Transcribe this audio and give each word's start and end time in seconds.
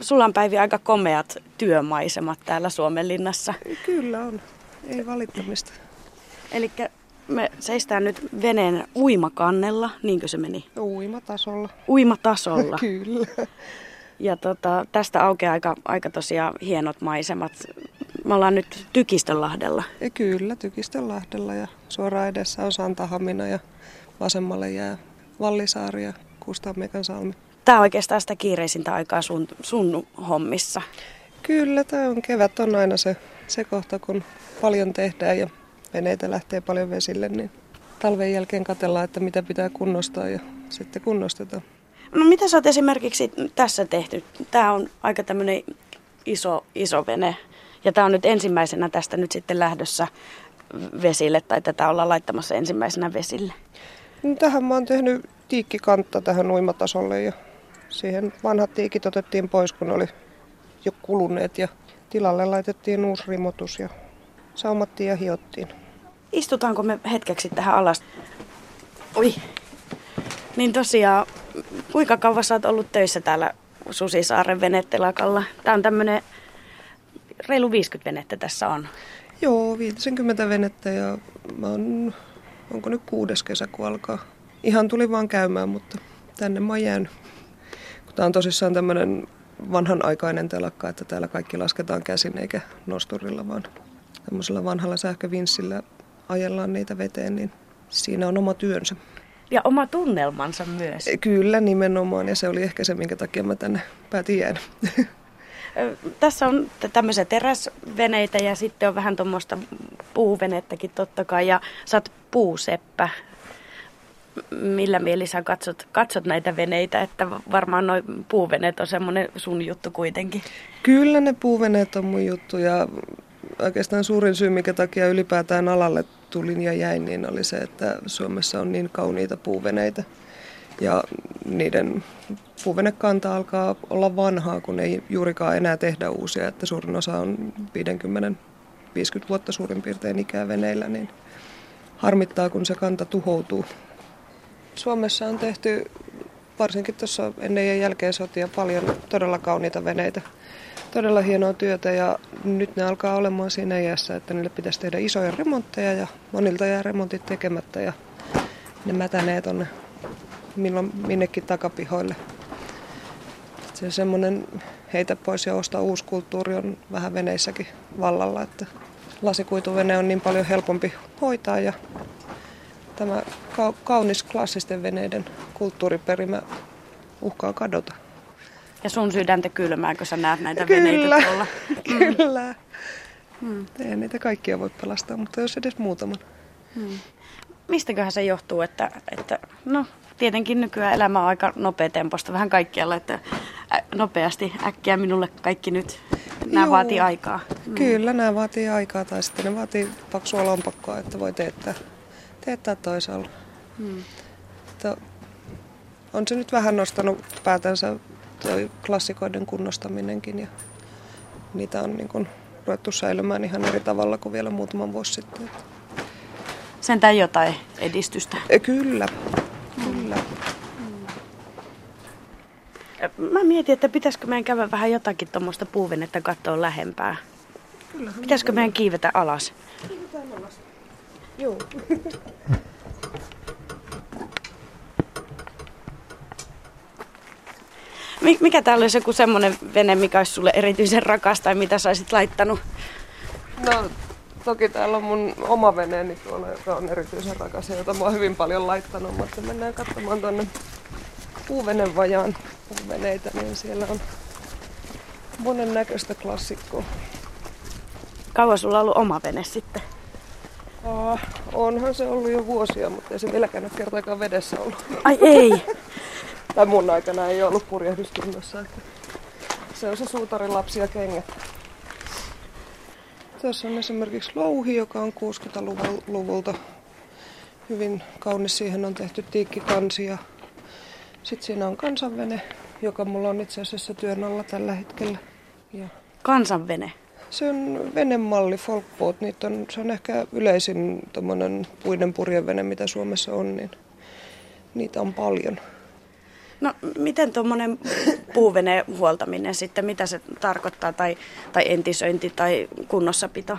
sulla 0.00 0.24
on 0.24 0.32
Päivi 0.32 0.58
aika 0.58 0.78
komeat 0.78 1.36
työmaisemat 1.58 2.38
täällä 2.44 2.68
Suomenlinnassa. 2.68 3.54
Kyllä 3.86 4.18
on, 4.18 4.40
ei 4.88 5.06
valittamista. 5.06 5.72
Eli 6.52 6.70
me 7.28 7.50
seistään 7.58 8.04
nyt 8.04 8.28
veneen 8.42 8.88
uimakannella, 8.96 9.90
niinkö 10.02 10.28
se 10.28 10.36
meni? 10.36 10.66
Uimatasolla. 10.78 11.68
Uimatasolla. 11.88 12.78
Kyllä. 12.86 13.26
Ja 14.18 14.36
tota, 14.36 14.86
tästä 14.92 15.24
aukeaa 15.24 15.52
aika, 15.52 15.74
aika 15.84 16.10
tosiaan 16.10 16.54
hienot 16.62 17.00
maisemat. 17.00 17.52
Me 18.24 18.34
ollaan 18.34 18.54
nyt 18.54 18.86
Tykistönlahdella. 18.92 19.82
Ja 20.00 20.10
kyllä, 20.10 20.56
Tykistönlahdella 20.56 21.54
ja 21.54 21.66
suoraan 21.88 22.28
edessä 22.28 22.62
on 22.62 22.72
Santahamina 22.72 23.46
ja 23.46 23.58
vasemmalle 24.20 24.70
jää 24.70 24.98
Vallisaari 25.40 26.04
ja 26.04 26.12
Kustamekan 26.40 27.04
salmi. 27.04 27.32
Tämä 27.66 27.78
on 27.78 27.82
oikeastaan 27.82 28.20
sitä 28.20 28.36
kiireisintä 28.36 28.94
aikaa 28.94 29.22
sun, 29.22 29.48
sun 29.62 30.06
hommissa. 30.28 30.82
Kyllä, 31.42 31.84
tämä 31.84 32.08
on 32.08 32.22
kevät 32.22 32.58
on 32.58 32.74
aina 32.74 32.96
se, 32.96 33.16
se 33.46 33.64
kohta, 33.64 33.98
kun 33.98 34.22
paljon 34.60 34.92
tehdään 34.92 35.38
ja 35.38 35.48
veneitä 35.94 36.30
lähtee 36.30 36.60
paljon 36.60 36.90
vesille, 36.90 37.28
niin 37.28 37.50
talven 37.98 38.32
jälkeen 38.32 38.64
katellaan, 38.64 39.04
että 39.04 39.20
mitä 39.20 39.42
pitää 39.42 39.70
kunnostaa 39.70 40.28
ja 40.28 40.40
sitten 40.68 41.02
kunnostetaan. 41.02 41.62
No 42.14 42.24
mitä 42.24 42.48
sä 42.48 42.56
oot 42.56 42.66
esimerkiksi 42.66 43.32
tässä 43.54 43.84
tehty? 43.84 44.24
Tämä 44.50 44.72
on 44.72 44.90
aika 45.02 45.22
tämmöinen 45.22 45.62
iso, 46.26 46.66
iso 46.74 47.06
vene. 47.06 47.36
Ja 47.84 47.92
tämä 47.92 48.04
on 48.04 48.12
nyt 48.12 48.24
ensimmäisenä 48.24 48.88
tästä 48.88 49.16
nyt 49.16 49.32
sitten 49.32 49.58
lähdössä 49.58 50.06
vesille, 51.02 51.40
tai 51.40 51.62
tätä 51.62 51.88
ollaan 51.88 52.08
laittamassa 52.08 52.54
ensimmäisenä 52.54 53.12
vesille. 53.12 53.52
No, 54.22 54.34
tähän 54.34 54.64
mä 54.64 54.74
oon 54.74 54.86
tehnyt 54.86 55.30
tiikkikantta 55.48 56.20
tähän 56.20 56.50
uimatasolle 56.50 57.22
ja 57.22 57.32
siihen 57.88 58.32
vanhat 58.44 58.74
tiikit 58.74 59.06
otettiin 59.06 59.48
pois, 59.48 59.72
kun 59.72 59.90
oli 59.90 60.06
jo 60.84 60.92
kuluneet 61.02 61.58
ja 61.58 61.68
tilalle 62.10 62.44
laitettiin 62.44 63.04
uusi 63.04 63.24
rimotus 63.26 63.78
ja 63.78 63.88
saumattiin 64.54 65.08
ja 65.08 65.16
hiottiin. 65.16 65.68
Istutaanko 66.32 66.82
me 66.82 67.00
hetkeksi 67.12 67.48
tähän 67.48 67.74
alas? 67.74 68.02
Oi. 69.14 69.34
Niin 70.56 70.72
tosiaan, 70.72 71.26
kuinka 71.92 72.16
kauan 72.16 72.44
sä 72.44 72.54
oot 72.54 72.64
ollut 72.64 72.92
töissä 72.92 73.20
täällä 73.20 73.50
Susisaaren 73.90 74.60
venetelakalla? 74.60 75.42
Tää 75.64 75.74
on 75.74 75.82
tämmönen 75.82 76.22
reilu 77.48 77.70
50 77.70 78.10
venettä 78.10 78.36
tässä 78.36 78.68
on. 78.68 78.88
Joo, 79.42 79.78
50 79.78 80.48
venettä 80.48 80.90
ja 80.90 81.18
mä 81.56 81.68
oon, 81.68 82.14
onko 82.74 82.90
nyt 82.90 83.02
kuudes 83.06 83.42
kesä, 83.42 83.66
kun 83.66 83.86
alkaa. 83.86 84.18
Ihan 84.62 84.88
tuli 84.88 85.10
vaan 85.10 85.28
käymään, 85.28 85.68
mutta 85.68 85.98
tänne 86.36 86.60
mä 86.60 86.72
oon 86.72 86.82
jäänyt. 86.82 87.10
Tää 88.16 88.26
on 88.26 88.32
tosissaan 88.32 88.74
tämmönen 88.74 89.26
vanhanaikainen 89.72 90.48
telakka, 90.48 90.88
että 90.88 91.04
täällä 91.04 91.28
kaikki 91.28 91.56
lasketaan 91.56 92.02
käsin 92.02 92.38
eikä 92.38 92.60
nosturilla, 92.86 93.48
vaan 93.48 93.62
tämmöisellä 94.28 94.64
vanhalla 94.64 94.96
sähkövinssillä 94.96 95.82
ajellaan 96.28 96.72
niitä 96.72 96.98
veteen, 96.98 97.36
niin 97.36 97.52
siinä 97.88 98.28
on 98.28 98.38
oma 98.38 98.54
työnsä. 98.54 98.96
Ja 99.50 99.60
oma 99.64 99.86
tunnelmansa 99.86 100.64
myös. 100.64 101.10
Kyllä, 101.20 101.60
nimenomaan. 101.60 102.28
Ja 102.28 102.36
se 102.36 102.48
oli 102.48 102.62
ehkä 102.62 102.84
se, 102.84 102.94
minkä 102.94 103.16
takia 103.16 103.42
mä 103.42 103.54
tänne 103.54 103.80
päätin 104.10 104.38
jäädä. 104.38 104.60
Tässä 106.20 106.46
on 106.46 106.70
tämmöisiä 106.92 107.24
teräsveneitä 107.24 108.38
ja 108.38 108.54
sitten 108.54 108.88
on 108.88 108.94
vähän 108.94 109.16
tuommoista 109.16 109.58
puuvenettäkin 110.14 110.90
totta 110.94 111.24
kai. 111.24 111.46
Ja 111.46 111.60
sä 111.84 111.96
oot 111.96 112.12
puuseppä. 112.30 113.08
Millä 114.50 114.98
mieli 114.98 115.26
sä 115.26 115.42
katsot, 115.42 115.88
katsot 115.92 116.24
näitä 116.24 116.56
veneitä, 116.56 117.02
että 117.02 117.26
varmaan 117.50 117.86
noin 117.86 118.04
puuveneet 118.28 118.80
on 118.80 118.86
semmoinen 118.86 119.28
sun 119.36 119.62
juttu 119.62 119.90
kuitenkin. 119.90 120.42
Kyllä 120.82 121.20
ne 121.20 121.34
puuveneet 121.40 121.96
on 121.96 122.04
mun 122.04 122.26
juttu 122.26 122.58
ja 122.58 122.88
oikeastaan 123.62 124.04
suurin 124.04 124.34
syy, 124.34 124.50
mikä 124.50 124.72
takia 124.72 125.08
ylipäätään 125.08 125.68
alalle 125.68 126.04
tulin 126.30 126.62
ja 126.62 126.72
jäin, 126.72 127.04
niin 127.04 127.32
oli 127.32 127.44
se, 127.44 127.56
että 127.56 127.98
Suomessa 128.06 128.60
on 128.60 128.72
niin 128.72 128.90
kauniita 128.92 129.36
puuveneitä. 129.36 130.04
Ja 130.80 131.04
niiden 131.44 132.04
puuvenekanta 132.64 133.36
alkaa 133.36 133.74
olla 133.90 134.16
vanhaa, 134.16 134.60
kun 134.60 134.80
ei 134.80 135.02
juurikaan 135.10 135.56
enää 135.56 135.76
tehdä 135.76 136.10
uusia, 136.10 136.48
että 136.48 136.66
suurin 136.66 136.96
osa 136.96 137.18
on 137.18 137.52
50 137.74 138.32
50 138.96 139.28
vuotta 139.28 139.52
suurin 139.52 139.82
piirtein 139.82 140.18
ikää 140.18 140.48
veneillä, 140.48 140.88
niin 140.88 141.08
harmittaa, 141.96 142.50
kun 142.50 142.66
se 142.66 142.74
kanta 142.74 143.04
tuhoutuu. 143.04 143.64
Suomessa 144.76 145.26
on 145.26 145.38
tehty 145.38 145.90
varsinkin 146.58 146.94
tuossa 146.94 147.32
ennen 147.38 147.68
ja 147.68 147.76
jälkeen 147.76 148.12
sotia 148.12 148.48
paljon 148.48 148.96
todella 149.08 149.38
kauniita 149.38 149.84
veneitä 149.84 150.20
todella 150.90 151.20
hienoa 151.20 151.52
työtä 151.52 151.90
ja 151.90 152.18
nyt 152.44 152.76
ne 152.76 152.82
alkaa 152.82 153.16
olemaan 153.16 153.50
siinä 153.50 153.78
iässä, 153.78 154.16
että 154.16 154.34
niille 154.34 154.50
pitäisi 154.50 154.80
tehdä 154.80 154.98
isoja 154.98 155.30
remontteja 155.30 155.92
ja 155.92 156.06
monilta 156.32 156.66
jää 156.66 156.82
remontit 156.82 157.26
tekemättä 157.26 157.80
ja 157.80 157.92
ne 158.84 158.92
mätänee 158.92 159.42
tonne 159.42 159.66
milloin 160.56 160.92
minnekin 161.06 161.46
takapihoille. 161.46 162.16
Se 163.74 163.90
semmoinen 163.90 164.46
heitä 164.92 165.16
pois 165.16 165.46
ja 165.46 165.54
osta 165.54 165.80
uusi 165.80 166.04
kulttuuri 166.04 166.54
on 166.54 166.76
vähän 166.92 167.14
veneissäkin 167.14 167.66
vallalla, 168.00 168.42
että 168.42 168.66
lasikuituvene 169.22 169.98
on 169.98 170.08
niin 170.08 170.20
paljon 170.20 170.44
helpompi 170.44 170.94
hoitaa 171.20 171.60
ja 171.60 171.72
tämä 172.96 173.22
kaunis 173.84 174.22
klassisten 174.22 174.82
veneiden 174.82 175.24
kulttuuriperimä 175.54 176.42
uhkaa 177.20 177.52
kadota. 177.52 177.94
Ja 178.84 178.90
sun 178.90 179.12
sydäntä 179.12 179.48
kylmää, 179.48 179.94
kun 179.94 180.06
sä 180.06 180.16
näet 180.16 180.40
näitä 180.40 180.66
kyllä, 180.66 180.82
veneitä 180.82 181.26
tuolla. 181.26 181.46
Kyllä. 182.16 182.54
Mm. 183.40 183.66
Ei 183.78 183.96
niitä 183.96 184.18
kaikkia 184.18 184.58
voi 184.58 184.70
pelastaa, 184.80 185.16
mutta 185.16 185.40
jos 185.40 185.56
edes 185.56 185.78
muutaman. 185.78 186.16
Mm. 186.76 186.98
Mistäköhän 187.68 188.12
se 188.12 188.24
johtuu, 188.24 188.62
että, 188.62 188.90
että 189.10 189.38
no 189.64 189.86
tietenkin 190.16 190.60
nykyään 190.60 190.94
elämä 190.94 191.20
on 191.20 191.26
aika 191.26 191.52
nopea 191.56 191.90
temposta 191.90 192.32
vähän 192.32 192.50
kaikkialla, 192.50 192.96
että 192.96 193.18
nopeasti 193.94 194.52
äkkiä 194.66 194.96
minulle 194.96 195.28
kaikki 195.42 195.70
nyt, 195.70 196.00
nämä 196.46 196.66
Juu, 196.66 196.72
vaatii 196.72 197.00
aikaa. 197.00 197.40
Mm. 197.66 197.74
Kyllä, 197.74 198.12
nämä 198.12 198.34
vaatii 198.34 198.68
aikaa 198.68 199.04
tai 199.04 199.22
sitten 199.22 199.44
ne 199.44 199.54
vaatii 199.54 199.88
paksua 200.12 200.44
lompakkoa, 200.44 200.98
että 200.98 201.18
voi 201.18 201.32
teettää, 201.32 201.74
teettää 202.46 202.76
toisaalla. 202.76 203.28
Mm. 203.78 204.02
on 206.12 206.28
se 206.28 206.34
nyt 206.34 206.52
vähän 206.52 206.76
nostanut 206.76 207.24
päätänsä 207.44 207.96
toi 208.42 208.70
klassikoiden 208.86 209.46
kunnostaminenkin 209.46 210.38
ja 210.38 210.46
niitä 211.54 211.82
on 211.82 211.96
niin 211.96 212.08
kuin 212.08 212.28
ruvettu 212.66 212.92
säilymään 212.92 213.44
ihan 213.44 213.64
eri 213.64 213.80
tavalla 213.80 214.18
kuin 214.18 214.32
vielä 214.32 214.50
muutaman 214.50 214.92
vuosi 214.92 215.12
sitten. 215.12 215.50
Sentään 216.80 217.16
jotain 217.16 217.54
edistystä. 217.78 218.36
Kyllä, 218.62 219.06
kyllä. 219.84 220.16
Mä 223.32 223.44
mietin, 223.44 223.72
että 223.72 223.88
pitäisikö 223.88 224.26
meidän 224.26 224.44
käydä 224.44 224.70
vähän 224.70 224.90
jotakin 224.90 225.28
tuommoista 225.28 225.66
puuvenettä 225.66 226.20
katsoa 226.20 226.60
lähempää. 226.60 227.16
Kyllähän 227.92 228.20
pitäisikö 228.20 228.52
meidän 228.52 228.72
kiivetä 228.72 229.10
alas? 229.14 229.52
Kiivetään 229.88 230.26
alas. 230.38 230.60
Joo. 231.38 231.58
Mikä 238.40 238.62
täällä 238.62 238.82
olisi 238.82 238.98
joku 238.98 239.12
semmoinen 239.12 239.58
vene, 239.74 239.94
mikä 239.94 240.18
olisi 240.18 240.32
sulle 240.32 240.52
erityisen 240.54 241.02
rakas 241.02 241.40
tai 241.40 241.54
mitä 241.54 241.78
sä 241.78 241.88
olisit 241.88 242.12
laittanut? 242.12 242.60
No 243.58 243.90
toki 244.44 244.68
täällä 244.68 244.96
on 244.96 245.02
mun 245.02 245.34
oma 245.40 245.76
veneeni 245.76 246.16
tuolla, 246.16 246.48
joka 246.48 246.76
on 246.76 246.88
erityisen 246.88 247.36
rakas 247.36 247.68
ja 247.68 247.76
jota 247.76 247.94
mä 247.94 248.04
oon 248.04 248.14
hyvin 248.14 248.36
paljon 248.36 248.66
laittanut, 248.66 249.16
mutta 249.16 249.40
mennään 249.40 249.74
katsomaan 249.74 250.20
tuonne 250.20 250.46
puuvenevajaan 251.48 252.36
puuveneitä, 252.68 253.30
niin 253.34 253.56
siellä 253.56 253.86
on 253.90 254.00
monen 255.38 255.74
näköistä 255.74 256.14
klassikkoa. 256.14 256.82
Kauan 258.34 258.58
sulla 258.58 258.78
on 258.78 258.82
ollut 258.82 258.96
oma 258.96 259.20
vene 259.24 259.44
sitten? 259.44 259.82
Oh, 260.86 261.18
onhan 261.52 261.94
se 261.94 262.06
ollut 262.06 262.30
jo 262.30 262.46
vuosia, 262.46 262.90
mutta 262.90 263.14
ei 263.14 263.18
se 263.18 263.32
vieläkään 263.32 263.64
ole 263.64 263.72
kertaakaan 263.76 264.20
vedessä 264.20 264.60
ollut. 264.60 264.84
Ai 265.04 265.18
ei! 265.20 265.62
tai 266.54 266.66
mun 266.66 266.90
aikana 266.90 267.26
ei 267.26 267.42
ollut 267.42 267.68
purjehdyskunnossa. 267.68 268.60
Että 268.60 268.80
se 269.74 269.88
on 269.88 269.96
se 269.96 270.04
suutarin 270.04 270.54
lapsi 270.54 270.78
ja 270.78 270.88
kengät. 270.88 271.24
Tässä 273.42 273.68
on 273.68 273.78
esimerkiksi 273.78 274.30
louhi, 274.34 274.76
joka 274.76 275.00
on 275.00 275.12
60-luvulta 275.12 276.54
hyvin 277.68 278.02
kaunis. 278.18 278.58
Siihen 278.58 278.84
on 278.84 278.94
tehty 278.94 279.22
tiikkikansi 279.30 280.04
ja 280.04 280.18
sitten 281.22 281.46
siinä 281.46 281.68
on 281.68 281.76
kansanvene, 281.76 282.42
joka 282.82 283.04
mulla 283.04 283.28
on 283.28 283.40
itse 283.40 283.60
asiassa 283.60 283.94
työn 283.94 284.24
alla 284.24 284.44
tällä 284.44 284.72
hetkellä. 284.72 285.18
Ja 285.72 285.88
kansanvene? 286.22 286.92
Se 287.30 287.50
on 287.50 287.90
venemalli, 287.94 288.56
folkboat. 288.56 289.20
Niitä 289.20 289.46
on, 289.46 289.66
se 289.70 289.80
on 289.80 289.90
ehkä 289.90 290.26
yleisin 290.32 291.08
puinen 291.82 292.12
purjevene, 292.12 292.62
mitä 292.62 292.86
Suomessa 292.86 293.32
on, 293.32 293.56
niin 293.56 293.70
niitä 294.74 295.00
on 295.00 295.14
paljon. 295.14 295.58
No 296.60 296.72
miten 296.98 297.32
tuommoinen 297.32 297.78
puuvene 298.34 298.84
huoltaminen 298.98 299.54
sitten, 299.54 299.84
mitä 299.84 300.06
se 300.06 300.20
tarkoittaa, 300.40 300.92
tai, 300.92 301.16
tai 301.52 301.64
entisöinti 301.66 302.32
tai 302.36 302.68
kunnossapito? 302.88 303.58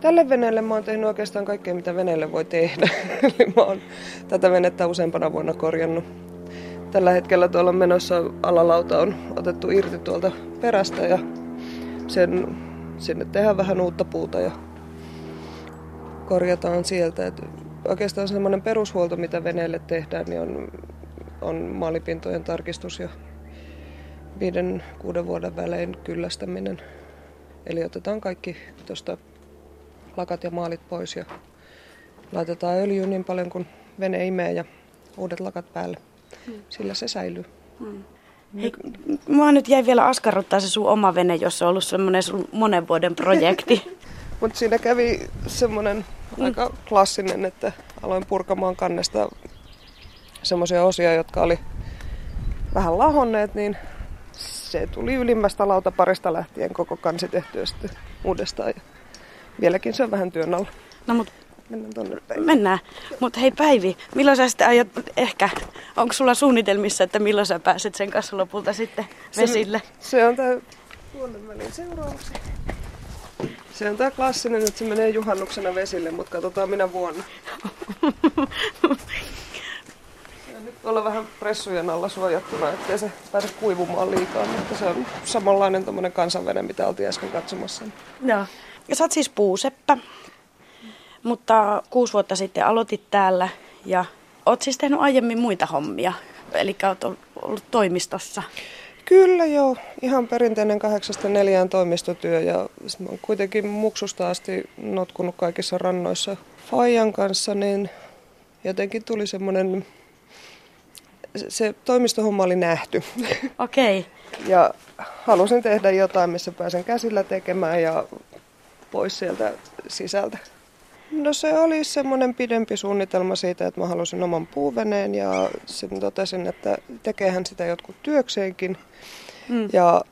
Tälle 0.00 0.28
veneelle 0.28 0.62
mä 0.62 0.74
oon 0.74 0.84
tehnyt 0.84 1.06
oikeastaan 1.06 1.44
kaikkea, 1.44 1.74
mitä 1.74 1.94
veneelle 1.94 2.32
voi 2.32 2.44
tehdä. 2.44 2.88
Eli 3.22 3.52
mä 3.56 3.62
oon 3.62 3.80
tätä 4.28 4.50
venettä 4.50 4.86
useampana 4.86 5.32
vuonna 5.32 5.54
korjannut. 5.54 6.04
Tällä 6.90 7.10
hetkellä 7.10 7.48
tuolla 7.48 7.72
menossa 7.72 8.14
alalauta 8.42 8.98
on 8.98 9.14
otettu 9.36 9.70
irti 9.70 9.98
tuolta 9.98 10.30
perästä 10.60 11.02
ja 11.02 11.18
sen, 12.12 12.56
sinne 12.98 13.24
tehdään 13.24 13.56
vähän 13.56 13.80
uutta 13.80 14.04
puuta 14.04 14.40
ja 14.40 14.50
korjataan 16.26 16.84
sieltä. 16.84 17.26
Et 17.26 17.42
oikeastaan 17.88 18.28
semmoinen 18.28 18.62
perushuolto, 18.62 19.16
mitä 19.16 19.44
veneelle 19.44 19.78
tehdään, 19.78 20.24
niin 20.26 20.40
on, 20.40 20.68
on 21.40 21.56
maalipintojen 21.56 22.44
tarkistus 22.44 22.98
ja 22.98 23.08
viiden, 24.40 24.82
kuuden 24.98 25.26
vuoden 25.26 25.56
välein 25.56 25.96
kyllästäminen. 26.04 26.80
Eli 27.66 27.84
otetaan 27.84 28.20
kaikki 28.20 28.56
tuosta 28.86 29.16
lakat 30.16 30.44
ja 30.44 30.50
maalit 30.50 30.88
pois 30.88 31.16
ja 31.16 31.24
laitetaan 32.32 32.78
öljyä 32.78 33.06
niin 33.06 33.24
paljon 33.24 33.50
kuin 33.50 33.66
vene 34.00 34.26
imee 34.26 34.52
ja 34.52 34.64
uudet 35.16 35.40
lakat 35.40 35.72
päälle. 35.72 35.96
Hmm. 36.46 36.54
Sillä 36.68 36.94
se 36.94 37.08
säilyy. 37.08 37.44
Hmm. 37.78 38.04
Hei, 38.60 38.72
mua 39.28 39.52
nyt 39.52 39.68
jäi 39.68 39.86
vielä 39.86 40.04
askarruttaa 40.04 40.60
se 40.60 40.68
sun 40.68 40.88
oma 40.88 41.14
vene, 41.14 41.34
jos 41.34 41.62
on 41.62 41.68
ollut 41.68 41.84
semmoinen 41.84 42.22
sun 42.22 42.48
monen 42.52 42.88
vuoden 42.88 43.16
projekti. 43.16 43.82
Mutta 44.40 44.58
siinä 44.58 44.78
kävi 44.78 45.30
semmoinen 45.46 46.04
mm. 46.36 46.44
aika 46.44 46.72
klassinen, 46.88 47.44
että 47.44 47.72
aloin 48.02 48.26
purkamaan 48.26 48.76
kannesta 48.76 49.28
semmoisia 50.42 50.84
osia, 50.84 51.14
jotka 51.14 51.42
oli 51.42 51.58
vähän 52.74 52.98
lahonneet, 52.98 53.54
niin 53.54 53.76
se 54.32 54.86
tuli 54.86 55.14
ylimmästä 55.14 55.68
lautaparista 55.68 56.32
lähtien 56.32 56.74
koko 56.74 56.96
kansi 56.96 57.28
tehtyä 57.28 57.66
sitten 57.66 57.90
uudestaan. 58.24 58.72
Ja 58.76 58.82
vieläkin 59.60 59.94
se 59.94 60.04
on 60.04 60.10
vähän 60.10 60.32
työn 60.32 60.54
alla. 60.54 60.68
No 61.06 61.14
mut 61.14 61.32
Mennään 61.72 61.94
tonne 61.94 62.16
päin. 62.28 62.42
Mennään. 62.42 62.78
Mutta 63.20 63.40
hei 63.40 63.50
Päivi, 63.50 63.96
milloin 64.14 64.36
sä 64.36 64.48
sitten 64.48 64.68
aiot 64.68 64.88
ehkä, 65.16 65.50
onko 65.96 66.12
sulla 66.12 66.34
suunnitelmissa, 66.34 67.04
että 67.04 67.18
milloin 67.18 67.46
sä 67.46 67.58
pääset 67.58 67.94
sen 67.94 68.10
kanssa 68.10 68.36
lopulta 68.36 68.72
sitten 68.72 69.06
vesille? 69.36 69.82
Se, 70.00 70.10
se 70.10 70.26
on 70.26 70.36
tää 70.36 70.56
vuoden 71.14 71.48
välin 71.48 71.72
seuraavaksi. 71.72 72.32
Se 73.74 73.90
on 73.90 73.96
tää 73.96 74.10
klassinen, 74.10 74.62
että 74.62 74.78
se 74.78 74.84
menee 74.84 75.08
juhannuksena 75.08 75.74
vesille, 75.74 76.10
mutta 76.10 76.32
katsotaan 76.32 76.70
minä 76.70 76.92
vuonna. 76.92 77.24
nyt 80.64 80.74
olla 80.84 81.04
vähän 81.04 81.26
pressujen 81.40 81.90
alla 81.90 82.08
suojattuna, 82.08 82.68
ettei 82.68 82.98
se 82.98 83.12
pääse 83.32 83.48
kuivumaan 83.60 84.10
liikaa, 84.10 84.46
mutta 84.46 84.76
se 84.78 84.84
on 84.84 85.06
samanlainen 85.24 85.84
tämmöinen 85.84 86.12
kansanvene, 86.12 86.62
mitä 86.62 86.86
oltiin 86.86 87.08
äsken 87.08 87.28
katsomassa. 87.28 87.84
Joo. 88.24 88.46
Ja 88.88 88.96
sä 88.96 89.04
oot 89.04 89.12
siis 89.12 89.28
puuseppä, 89.28 89.98
mutta 91.22 91.82
kuusi 91.90 92.12
vuotta 92.12 92.36
sitten 92.36 92.66
aloitit 92.66 93.10
täällä 93.10 93.48
ja 93.86 94.04
oot 94.46 94.62
siis 94.62 94.78
tehnyt 94.78 95.00
aiemmin 95.00 95.38
muita 95.38 95.66
hommia, 95.66 96.12
eli 96.54 96.76
oot 96.88 97.18
ollut 97.42 97.64
toimistossa. 97.70 98.42
Kyllä 99.04 99.46
joo, 99.46 99.76
ihan 100.02 100.28
perinteinen 100.28 100.78
kahdeksasta 100.78 101.28
neljään 101.28 101.68
toimistotyö 101.68 102.40
ja 102.40 102.68
mä 102.98 103.08
oon 103.08 103.18
kuitenkin 103.22 103.66
muksusta 103.66 104.30
asti 104.30 104.64
notkunut 104.76 105.34
kaikissa 105.38 105.78
rannoissa 105.78 106.36
Fajan 106.70 107.12
kanssa, 107.12 107.54
niin 107.54 107.90
jotenkin 108.64 109.04
tuli 109.04 109.26
semmoinen, 109.26 109.86
se 111.48 111.74
toimistohomma 111.84 112.42
oli 112.42 112.56
nähty. 112.56 113.02
Okei. 113.58 113.98
Okay. 113.98 114.50
ja 114.50 114.74
halusin 115.24 115.62
tehdä 115.62 115.90
jotain, 115.90 116.30
missä 116.30 116.52
pääsen 116.52 116.84
käsillä 116.84 117.24
tekemään 117.24 117.82
ja 117.82 118.04
pois 118.90 119.18
sieltä 119.18 119.52
sisältä. 119.88 120.38
No 121.12 121.32
se 121.32 121.58
oli 121.58 121.84
semmoinen 121.84 122.34
pidempi 122.34 122.76
suunnitelma 122.76 123.36
siitä, 123.36 123.66
että 123.66 123.80
mä 123.80 123.86
halusin 123.86 124.22
oman 124.22 124.46
puuveneen 124.46 125.14
ja 125.14 125.50
sitten 125.66 126.00
totesin, 126.00 126.46
että 126.46 126.78
tekeehän 127.02 127.46
sitä 127.46 127.64
jotkut 127.64 127.96
työkseenkin. 128.02 128.76
Mm. 129.48 129.68
Ja 129.72 130.02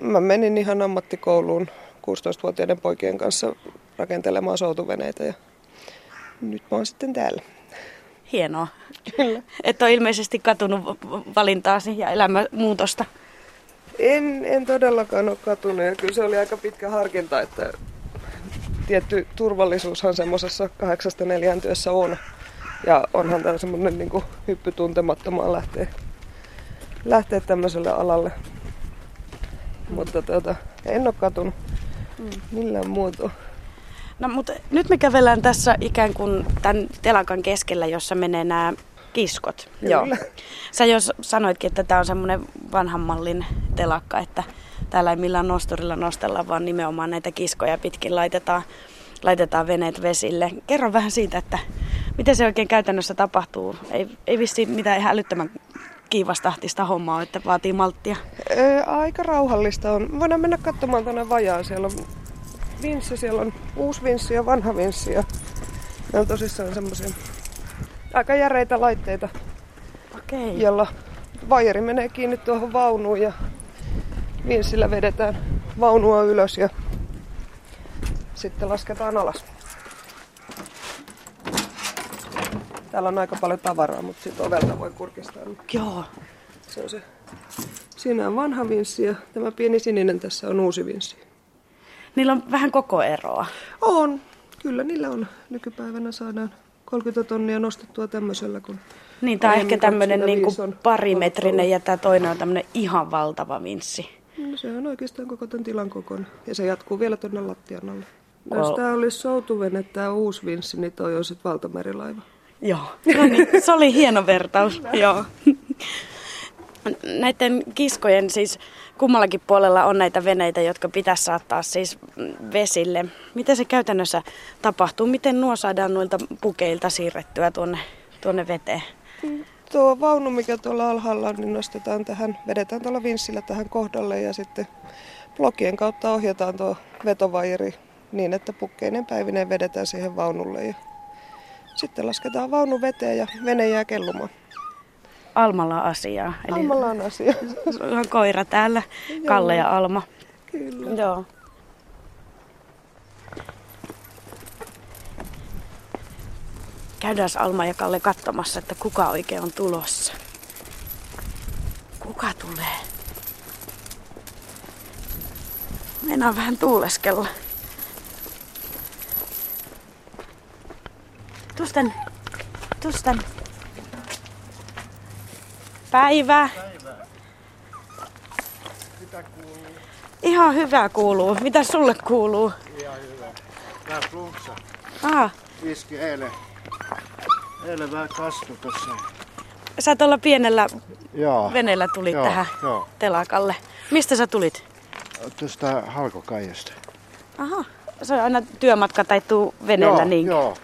mä 0.00 0.20
menin 0.20 0.58
ihan 0.58 0.82
ammattikouluun 0.82 1.68
16-vuotiaiden 2.10 2.80
poikien 2.80 3.18
kanssa 3.18 3.54
rakentelemaan 3.98 4.58
soutuveneitä 4.58 5.24
ja 5.24 5.34
nyt 6.40 6.62
mä 6.70 6.76
oon 6.76 6.86
sitten 6.86 7.12
täällä. 7.12 7.42
Hienoa. 8.32 8.66
Kyllä. 9.16 9.42
Et 9.64 9.82
ole 9.82 9.94
ilmeisesti 9.94 10.38
katunut 10.38 10.98
valintaasi 11.36 11.98
ja 11.98 12.10
elämänmuutosta. 12.10 13.04
En, 13.98 14.44
en 14.44 14.66
todellakaan 14.66 15.28
ole 15.28 15.36
katunut 15.44 15.86
ja 15.86 15.94
kyllä 15.94 16.14
se 16.14 16.24
oli 16.24 16.36
aika 16.36 16.56
pitkä 16.56 16.90
harkinta, 16.90 17.40
että 17.40 17.72
tietty 18.86 19.26
turvallisuushan 19.36 20.14
semmoisessa 20.14 20.68
kahdeksasta 20.68 21.24
neljän 21.24 21.60
työssä 21.60 21.92
on. 21.92 22.16
Ja 22.86 23.04
onhan 23.14 23.42
tämä 23.42 23.58
semmoinen 23.58 23.98
niin 23.98 24.24
hyppy 24.48 24.72
tuntemattomaan 24.72 25.52
lähteä, 25.52 25.86
lähteä 27.04 27.40
tämmöiselle 27.40 27.90
alalle. 27.90 28.32
Mm. 29.88 29.94
Mutta 29.94 30.22
tuota, 30.22 30.54
en 30.86 31.06
ole 31.06 31.14
katunut 31.20 31.54
mm. 32.18 32.30
millään 32.52 32.90
muuta. 32.90 33.30
No 34.18 34.28
mutta 34.28 34.52
nyt 34.70 34.88
me 34.88 34.98
kävellään 34.98 35.42
tässä 35.42 35.76
ikään 35.80 36.14
kuin 36.14 36.46
tämän 36.62 36.86
telakan 37.02 37.42
keskellä, 37.42 37.86
jossa 37.86 38.14
menee 38.14 38.44
nämä 38.44 38.72
kiskot. 39.12 39.70
Kyllä. 39.80 39.92
Joo. 39.92 40.06
Sä 40.72 40.84
jo 40.84 40.98
sanoitkin, 41.20 41.68
että 41.68 41.84
tämä 41.84 41.98
on 41.98 42.06
semmoinen 42.06 42.46
vanhan 42.72 43.00
mallin 43.00 43.46
telakka, 43.76 44.18
että 44.18 44.44
täällä 44.90 45.10
ei 45.10 45.16
millään 45.16 45.48
nosturilla 45.48 45.96
nostella, 45.96 46.48
vaan 46.48 46.64
nimenomaan 46.64 47.10
näitä 47.10 47.32
kiskoja 47.32 47.78
pitkin 47.78 48.14
laitetaan, 48.16 48.62
laitetaan 49.22 49.66
veneet 49.66 50.02
vesille. 50.02 50.50
Kerro 50.66 50.92
vähän 50.92 51.10
siitä, 51.10 51.38
että 51.38 51.58
miten 52.18 52.36
se 52.36 52.46
oikein 52.46 52.68
käytännössä 52.68 53.14
tapahtuu. 53.14 53.76
Ei, 53.90 54.08
ei 54.26 54.38
vissi 54.38 54.66
mitään 54.66 55.00
ihan 55.00 55.12
älyttömän 55.12 55.50
kiivastahtista 56.10 56.84
hommaa, 56.84 57.22
että 57.22 57.40
vaatii 57.44 57.72
malttia. 57.72 58.16
Aika 58.86 59.22
rauhallista 59.22 59.92
on. 59.92 60.20
Voidaan 60.20 60.40
mennä 60.40 60.58
katsomaan 60.62 61.04
tuonne 61.04 61.28
vajaan. 61.28 61.64
Siellä 61.64 61.86
on 61.86 61.92
vinssi, 62.82 63.16
siellä 63.16 63.40
on 63.40 63.52
uusi 63.76 64.02
vinssi 64.04 64.34
ja 64.34 64.46
vanha 64.46 64.76
vinssi. 64.76 65.12
Ja 65.12 65.24
ne 66.12 66.20
on 66.20 66.26
tosissaan 66.26 66.74
semmoisia 66.74 67.08
aika 68.14 68.34
järeitä 68.34 68.80
laitteita, 68.80 69.28
okay. 70.16 70.52
jolla 70.52 70.86
vajeri 71.48 71.80
menee 71.80 72.08
kiinni 72.08 72.36
tuohon 72.36 72.72
vaunuun 72.72 73.20
ja 73.20 73.32
vinssillä 74.48 74.90
vedetään 74.90 75.38
vaunua 75.80 76.22
ylös 76.22 76.58
ja 76.58 76.68
sitten 78.34 78.68
lasketaan 78.68 79.16
alas. 79.16 79.44
Täällä 82.90 83.08
on 83.08 83.18
aika 83.18 83.36
paljon 83.40 83.58
tavaraa, 83.58 84.02
mutta 84.02 84.22
sitten 84.22 84.46
ovelta 84.46 84.78
voi 84.78 84.90
kurkistaa. 84.90 85.42
Joo. 85.72 86.04
Se 86.68 86.82
on 86.82 86.90
se. 86.90 87.02
Siinä 87.96 88.28
on 88.28 88.36
vanha 88.36 88.68
vinssi 88.68 89.02
ja 89.04 89.14
tämä 89.34 89.52
pieni 89.52 89.78
sininen 89.78 90.20
tässä 90.20 90.48
on 90.48 90.60
uusi 90.60 90.86
vinssi. 90.86 91.16
Niillä 92.16 92.32
on 92.32 92.42
vähän 92.50 92.70
koko 92.70 93.02
eroa. 93.02 93.46
On. 93.80 94.20
Kyllä 94.62 94.84
niillä 94.84 95.10
on. 95.10 95.26
Nykypäivänä 95.50 96.12
saadaan 96.12 96.50
30 96.84 97.28
tonnia 97.28 97.58
nostettua 97.58 98.08
tämmöisellä, 98.08 98.60
kun 98.60 98.78
niin, 99.20 99.38
tämä 99.38 99.52
on 99.52 99.58
ehkä 99.60 99.78
tämmöinen 99.78 100.20
niin 100.26 100.42
parimetrinen 100.82 101.70
ja 101.70 101.80
tämä 101.80 101.96
toinen 101.96 102.30
on 102.30 102.38
tämmöinen 102.38 102.64
ihan 102.74 103.10
valtava 103.10 103.62
vinssi. 103.62 104.15
No 104.38 104.56
se 104.56 104.76
on 104.78 104.86
oikeastaan 104.86 105.28
koko 105.28 105.46
tämän 105.46 105.64
tilan 105.64 105.90
kokon. 105.90 106.26
Ja 106.46 106.54
se 106.54 106.66
jatkuu 106.66 106.98
vielä 106.98 107.16
tuonne 107.16 107.40
lattian 107.40 107.88
alle. 107.88 108.04
No, 108.50 108.58
jos 108.58 108.76
tämä 108.76 108.92
olisi 108.92 109.18
soutuvene, 109.18 109.82
tämä 109.82 110.12
uusi 110.12 110.46
vinssi, 110.46 110.80
niin 110.80 110.92
toi 110.92 111.24
sitten 111.24 111.50
valtamerilaiva. 111.50 112.22
Joo, 112.62 112.78
no 113.16 113.24
niin, 113.24 113.48
se 113.62 113.72
oli 113.72 113.94
hieno 113.94 114.26
vertaus. 114.26 114.82
Joo. 114.92 115.24
Näiden 117.18 117.62
kiskojen 117.74 118.30
siis 118.30 118.58
kummallakin 118.98 119.40
puolella 119.46 119.84
on 119.84 119.98
näitä 119.98 120.24
veneitä, 120.24 120.60
jotka 120.60 120.88
pitäisi 120.88 121.24
saattaa 121.24 121.62
siis 121.62 121.98
vesille. 122.52 123.04
Miten 123.34 123.56
se 123.56 123.64
käytännössä 123.64 124.22
tapahtuu? 124.62 125.06
Miten 125.06 125.40
nuo 125.40 125.56
saadaan 125.56 125.94
noilta 125.94 126.18
pukeilta 126.40 126.90
siirrettyä 126.90 127.50
tuonne, 127.50 127.78
tuonne 128.20 128.46
veteen? 128.48 128.82
Tuo 129.72 130.00
vaunu, 130.00 130.30
mikä 130.30 130.58
tuolla 130.58 130.90
alhaalla 130.90 131.28
on, 131.28 131.34
niin 131.36 131.52
nostetaan 131.52 132.04
tähän, 132.04 132.38
vedetään 132.46 132.82
tuolla 132.82 133.02
vinssillä 133.02 133.42
tähän 133.42 133.68
kohdalle 133.68 134.20
ja 134.20 134.32
sitten 134.32 134.66
blokien 135.36 135.76
kautta 135.76 136.12
ohjataan 136.12 136.56
tuo 136.56 136.76
vetovajeri 137.04 137.74
niin, 138.12 138.32
että 138.32 138.52
pukkeinen 138.52 139.06
päivineen 139.06 139.48
vedetään 139.48 139.86
siihen 139.86 140.16
vaunulle 140.16 140.64
ja 140.64 140.74
sitten 141.76 142.06
lasketaan 142.06 142.50
vaunu 142.50 142.80
veteen 142.80 143.18
ja 143.18 143.26
vene 143.44 143.68
jää 143.68 143.84
kellumaan. 143.84 144.30
Almalla 145.34 145.80
asiaa. 145.80 146.32
Eli 146.48 146.56
Almalla 146.56 146.86
on 146.86 147.00
asia. 147.00 147.34
on 147.98 148.08
koira 148.08 148.44
täällä, 148.44 148.82
Kalle 149.26 149.56
ja 149.56 149.76
Alma. 149.76 150.02
Kyllä. 150.52 151.02
Joo. 151.02 151.24
Käydään 157.00 157.28
Alma 157.38 157.66
ja 157.66 157.74
Kalle 157.74 158.00
katsomassa, 158.00 158.58
että 158.58 158.74
kuka 158.74 159.08
oikein 159.08 159.42
on 159.42 159.52
tulossa. 159.52 160.12
tulee. 162.34 162.76
Meinaan 166.02 166.36
vähän 166.36 166.58
tuuleskella. 166.58 167.26
Tusten. 171.56 171.92
Tusten. 172.82 173.18
Päivää. 175.90 176.48
Mitä 179.00 179.22
kuuluu? 179.22 179.66
Ihan 180.22 180.54
hyvää 180.54 180.88
kuuluu. 180.88 181.34
Mitä 181.40 181.64
sulle 181.64 181.94
kuuluu? 181.94 182.52
Ihan 182.78 182.96
hyvä. 183.00 183.26
Vähän 183.88 184.02
flunssa. 184.10 184.56
Ah, 185.02 185.32
Iski 185.62 185.98
eilen. 185.98 186.30
Eilen 187.68 187.92
vähän 187.92 188.08
kastu 188.16 188.56
tossa. 188.60 188.90
sä 189.78 189.96
tuolla 189.96 190.18
pienellä 190.18 190.66
Joo. 191.14 191.52
veneellä 191.52 191.88
tulit 191.94 192.12
joo, 192.12 192.24
tähän 192.24 192.46
Joo. 192.62 192.88
telakalle. 192.98 193.56
Mistä 193.90 194.16
sä 194.16 194.26
tulit? 194.26 194.64
Tuosta 195.36 195.82
halkokaijasta. 195.86 196.72
Aha, 197.38 197.64
se 198.02 198.14
on 198.14 198.20
aina 198.20 198.42
työmatka 198.60 199.04
tai 199.04 199.20
tuu 199.20 199.54
veneellä 199.66 199.98
joo, 199.98 200.04
niin. 200.08 200.26
Joo, 200.26 200.56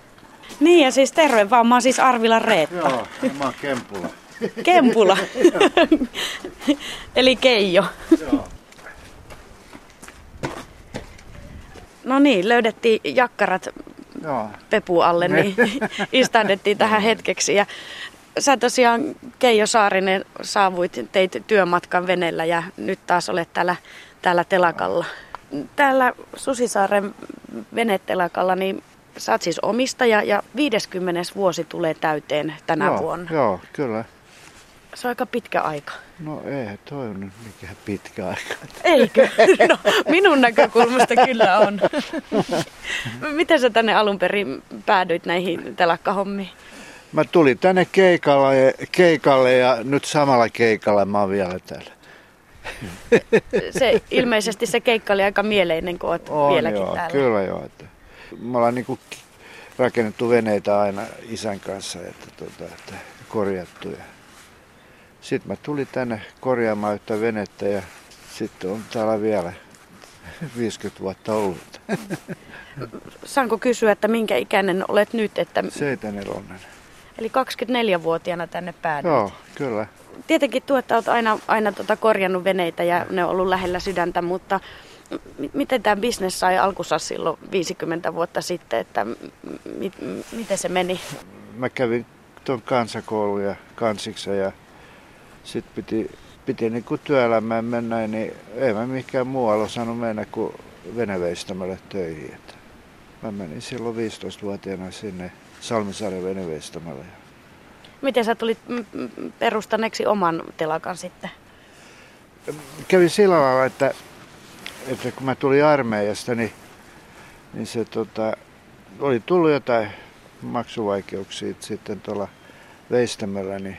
Niin 0.60 0.84
ja 0.84 0.90
siis 0.90 1.12
terve 1.12 1.50
vaan, 1.50 1.66
mä 1.66 1.74
oon 1.74 1.82
siis 1.82 2.00
Arvila 2.00 2.38
Reetta. 2.38 2.76
joo. 2.76 3.06
Ja 3.22 3.30
mä 3.38 3.44
oon 3.44 3.54
Kempula. 3.60 4.08
Kempula. 4.62 5.16
Eli 7.16 7.36
Keijo. 7.36 7.84
joo. 8.20 8.44
No 12.04 12.18
niin, 12.18 12.48
löydettiin 12.48 13.00
jakkarat 13.16 13.68
Joo. 14.22 14.48
Pepu 14.70 15.00
alle, 15.00 15.28
niin 15.28 15.54
istandettiin 16.12 16.78
tähän 16.78 17.02
hetkeksi. 17.02 17.54
Ja 17.54 17.66
sä 18.38 18.56
tosiaan 18.56 19.02
Keijo 19.38 19.66
Saarinen 19.66 20.24
saavuit, 20.42 21.08
teit 21.12 21.42
työmatkan 21.46 22.06
veneellä 22.06 22.44
ja 22.44 22.62
nyt 22.76 22.98
taas 23.06 23.28
olet 23.28 23.48
täällä, 23.52 23.76
täällä 24.22 24.44
telakalla. 24.44 25.04
Täällä 25.76 26.12
Susisaaren 26.36 27.14
venetelakalla, 27.74 28.56
niin 28.56 28.82
sä 29.16 29.32
oot 29.32 29.42
siis 29.42 29.58
omistaja 29.58 30.22
ja 30.22 30.42
50 30.56 31.22
vuosi 31.36 31.64
tulee 31.64 31.94
täyteen 31.94 32.54
tänä 32.66 32.84
joo, 32.84 32.98
vuonna. 32.98 33.30
Joo, 33.32 33.60
kyllä. 33.72 34.04
Se 34.94 35.08
on 35.08 35.10
aika 35.10 35.26
pitkä 35.26 35.60
aika. 35.60 35.92
No 36.20 36.42
ei 36.46 36.78
toi 36.84 37.08
on 37.08 37.20
nyt 37.20 37.32
mikään 37.46 37.76
pitkä 37.84 38.26
aika. 38.28 38.54
Eikö? 38.84 39.28
No, 39.68 39.78
minun 40.08 40.40
näkökulmasta 40.40 41.14
kyllä 41.26 41.58
on. 41.58 41.80
Miten 43.36 43.60
sä 43.60 43.70
tänne 43.70 43.94
alun 43.94 44.18
perin 44.18 44.62
päädyit 44.86 45.26
näihin 45.26 45.76
telakkahommiin? 45.76 46.48
Mä 47.12 47.24
tulin 47.24 47.58
tänne 47.58 47.86
keikalle, 47.92 48.74
keikalle 48.92 49.52
ja 49.56 49.78
nyt 49.84 50.04
samalla 50.04 50.48
keikalla 50.48 51.04
mä 51.04 51.20
oon 51.20 51.30
vielä 51.30 51.58
täällä. 51.66 51.90
Se, 53.78 54.02
ilmeisesti 54.10 54.66
se 54.66 54.80
keikka 54.80 55.12
oli 55.12 55.22
aika 55.22 55.42
mieleinen, 55.42 55.98
kun 55.98 56.10
oot 56.10 56.28
On 56.28 56.52
vieläkin 56.54 56.80
joo, 56.80 56.94
täällä. 56.94 57.12
kyllä 57.12 57.42
joo. 57.42 57.64
Että 57.64 57.84
me 58.40 58.56
ollaan 58.56 58.74
niinku 58.74 58.98
rakennettu 59.78 60.28
veneitä 60.30 60.80
aina 60.80 61.02
isän 61.28 61.60
kanssa, 61.60 61.98
että, 61.98 62.26
tota, 62.36 62.64
että 62.64 62.94
korjattu. 63.28 63.88
Ja 63.88 63.96
sitten 65.22 65.48
mä 65.52 65.56
tulin 65.56 65.88
tänne 65.92 66.20
korjaamaan 66.40 66.94
yhtä 66.94 67.20
venettä 67.20 67.66
ja 67.68 67.82
sitten 68.34 68.70
on 68.70 68.80
täällä 68.92 69.20
vielä 69.22 69.52
50 70.58 71.00
vuotta 71.02 71.34
ollut. 71.34 71.80
Saanko 73.24 73.58
kysyä, 73.58 73.92
että 73.92 74.08
minkä 74.08 74.36
ikäinen 74.36 74.84
olet 74.88 75.12
nyt? 75.12 75.38
Että, 75.38 75.64
Seitän 75.68 76.14
eli 77.18 77.28
24-vuotiaana 77.28 78.46
tänne 78.46 78.74
päädyit. 78.82 79.12
Joo, 79.12 79.32
kyllä. 79.54 79.86
Tietenkin 80.26 80.62
tuo, 80.62 80.78
että 80.78 80.94
olet 80.94 81.08
aina, 81.08 81.38
aina 81.48 81.72
tota 81.72 81.96
korjannut 81.96 82.44
veneitä 82.44 82.82
ja 82.82 83.06
ne 83.10 83.24
on 83.24 83.30
ollut 83.30 83.48
lähellä 83.48 83.78
sydäntä, 83.78 84.22
mutta 84.22 84.60
m- 85.10 85.44
miten 85.52 85.82
tämä 85.82 85.96
bisnes 85.96 86.40
sai 86.40 86.58
alkunsa 86.58 86.98
silloin 86.98 87.38
50 87.52 88.14
vuotta 88.14 88.40
sitten, 88.40 88.80
että 88.80 89.04
m- 89.04 89.08
m- 90.00 90.22
miten 90.36 90.58
se 90.58 90.68
meni? 90.68 91.00
Mä 91.56 91.68
kävin 91.68 92.06
tuon 92.44 92.62
kansakoulun 92.62 93.42
ja 93.44 93.54
kansiksen 93.74 94.38
ja 94.38 94.52
sitten 95.44 95.74
piti, 95.74 96.10
piti 96.46 96.70
niinku 96.70 96.98
työelämään 96.98 97.64
mennä, 97.64 98.06
niin 98.06 98.32
ei 98.54 98.74
mä 98.74 98.86
mikään 98.86 99.26
muualla 99.26 99.64
osannut 99.64 99.98
mennä 99.98 100.24
kuin 100.24 100.54
veneveistämälle 100.96 101.78
töihin. 101.88 102.34
Että 102.34 102.54
mä 103.22 103.32
menin 103.32 103.62
silloin 103.62 103.96
15-vuotiaana 103.96 104.90
sinne 104.90 105.32
Salmisaaren 105.60 106.24
veneveistämälle. 106.24 107.04
Miten 108.02 108.24
sä 108.24 108.34
tulit 108.34 108.58
perustaneeksi 109.38 110.06
oman 110.06 110.42
telakan 110.56 110.96
sitten? 110.96 111.30
Kävi 112.88 113.08
sillä 113.08 113.40
lailla, 113.40 113.64
että, 113.64 113.94
että 114.86 115.12
kun 115.12 115.24
mä 115.24 115.34
tulin 115.34 115.64
armeijasta, 115.64 116.34
niin, 116.34 116.52
niin 117.54 117.66
se 117.66 117.84
tota, 117.84 118.36
oli 119.00 119.22
tullut 119.26 119.50
jotain 119.50 119.88
maksuvaikeuksia 120.42 121.54
sitten 121.60 122.00
tuolla 122.00 122.28
veistämällä, 122.90 123.58
niin, 123.58 123.78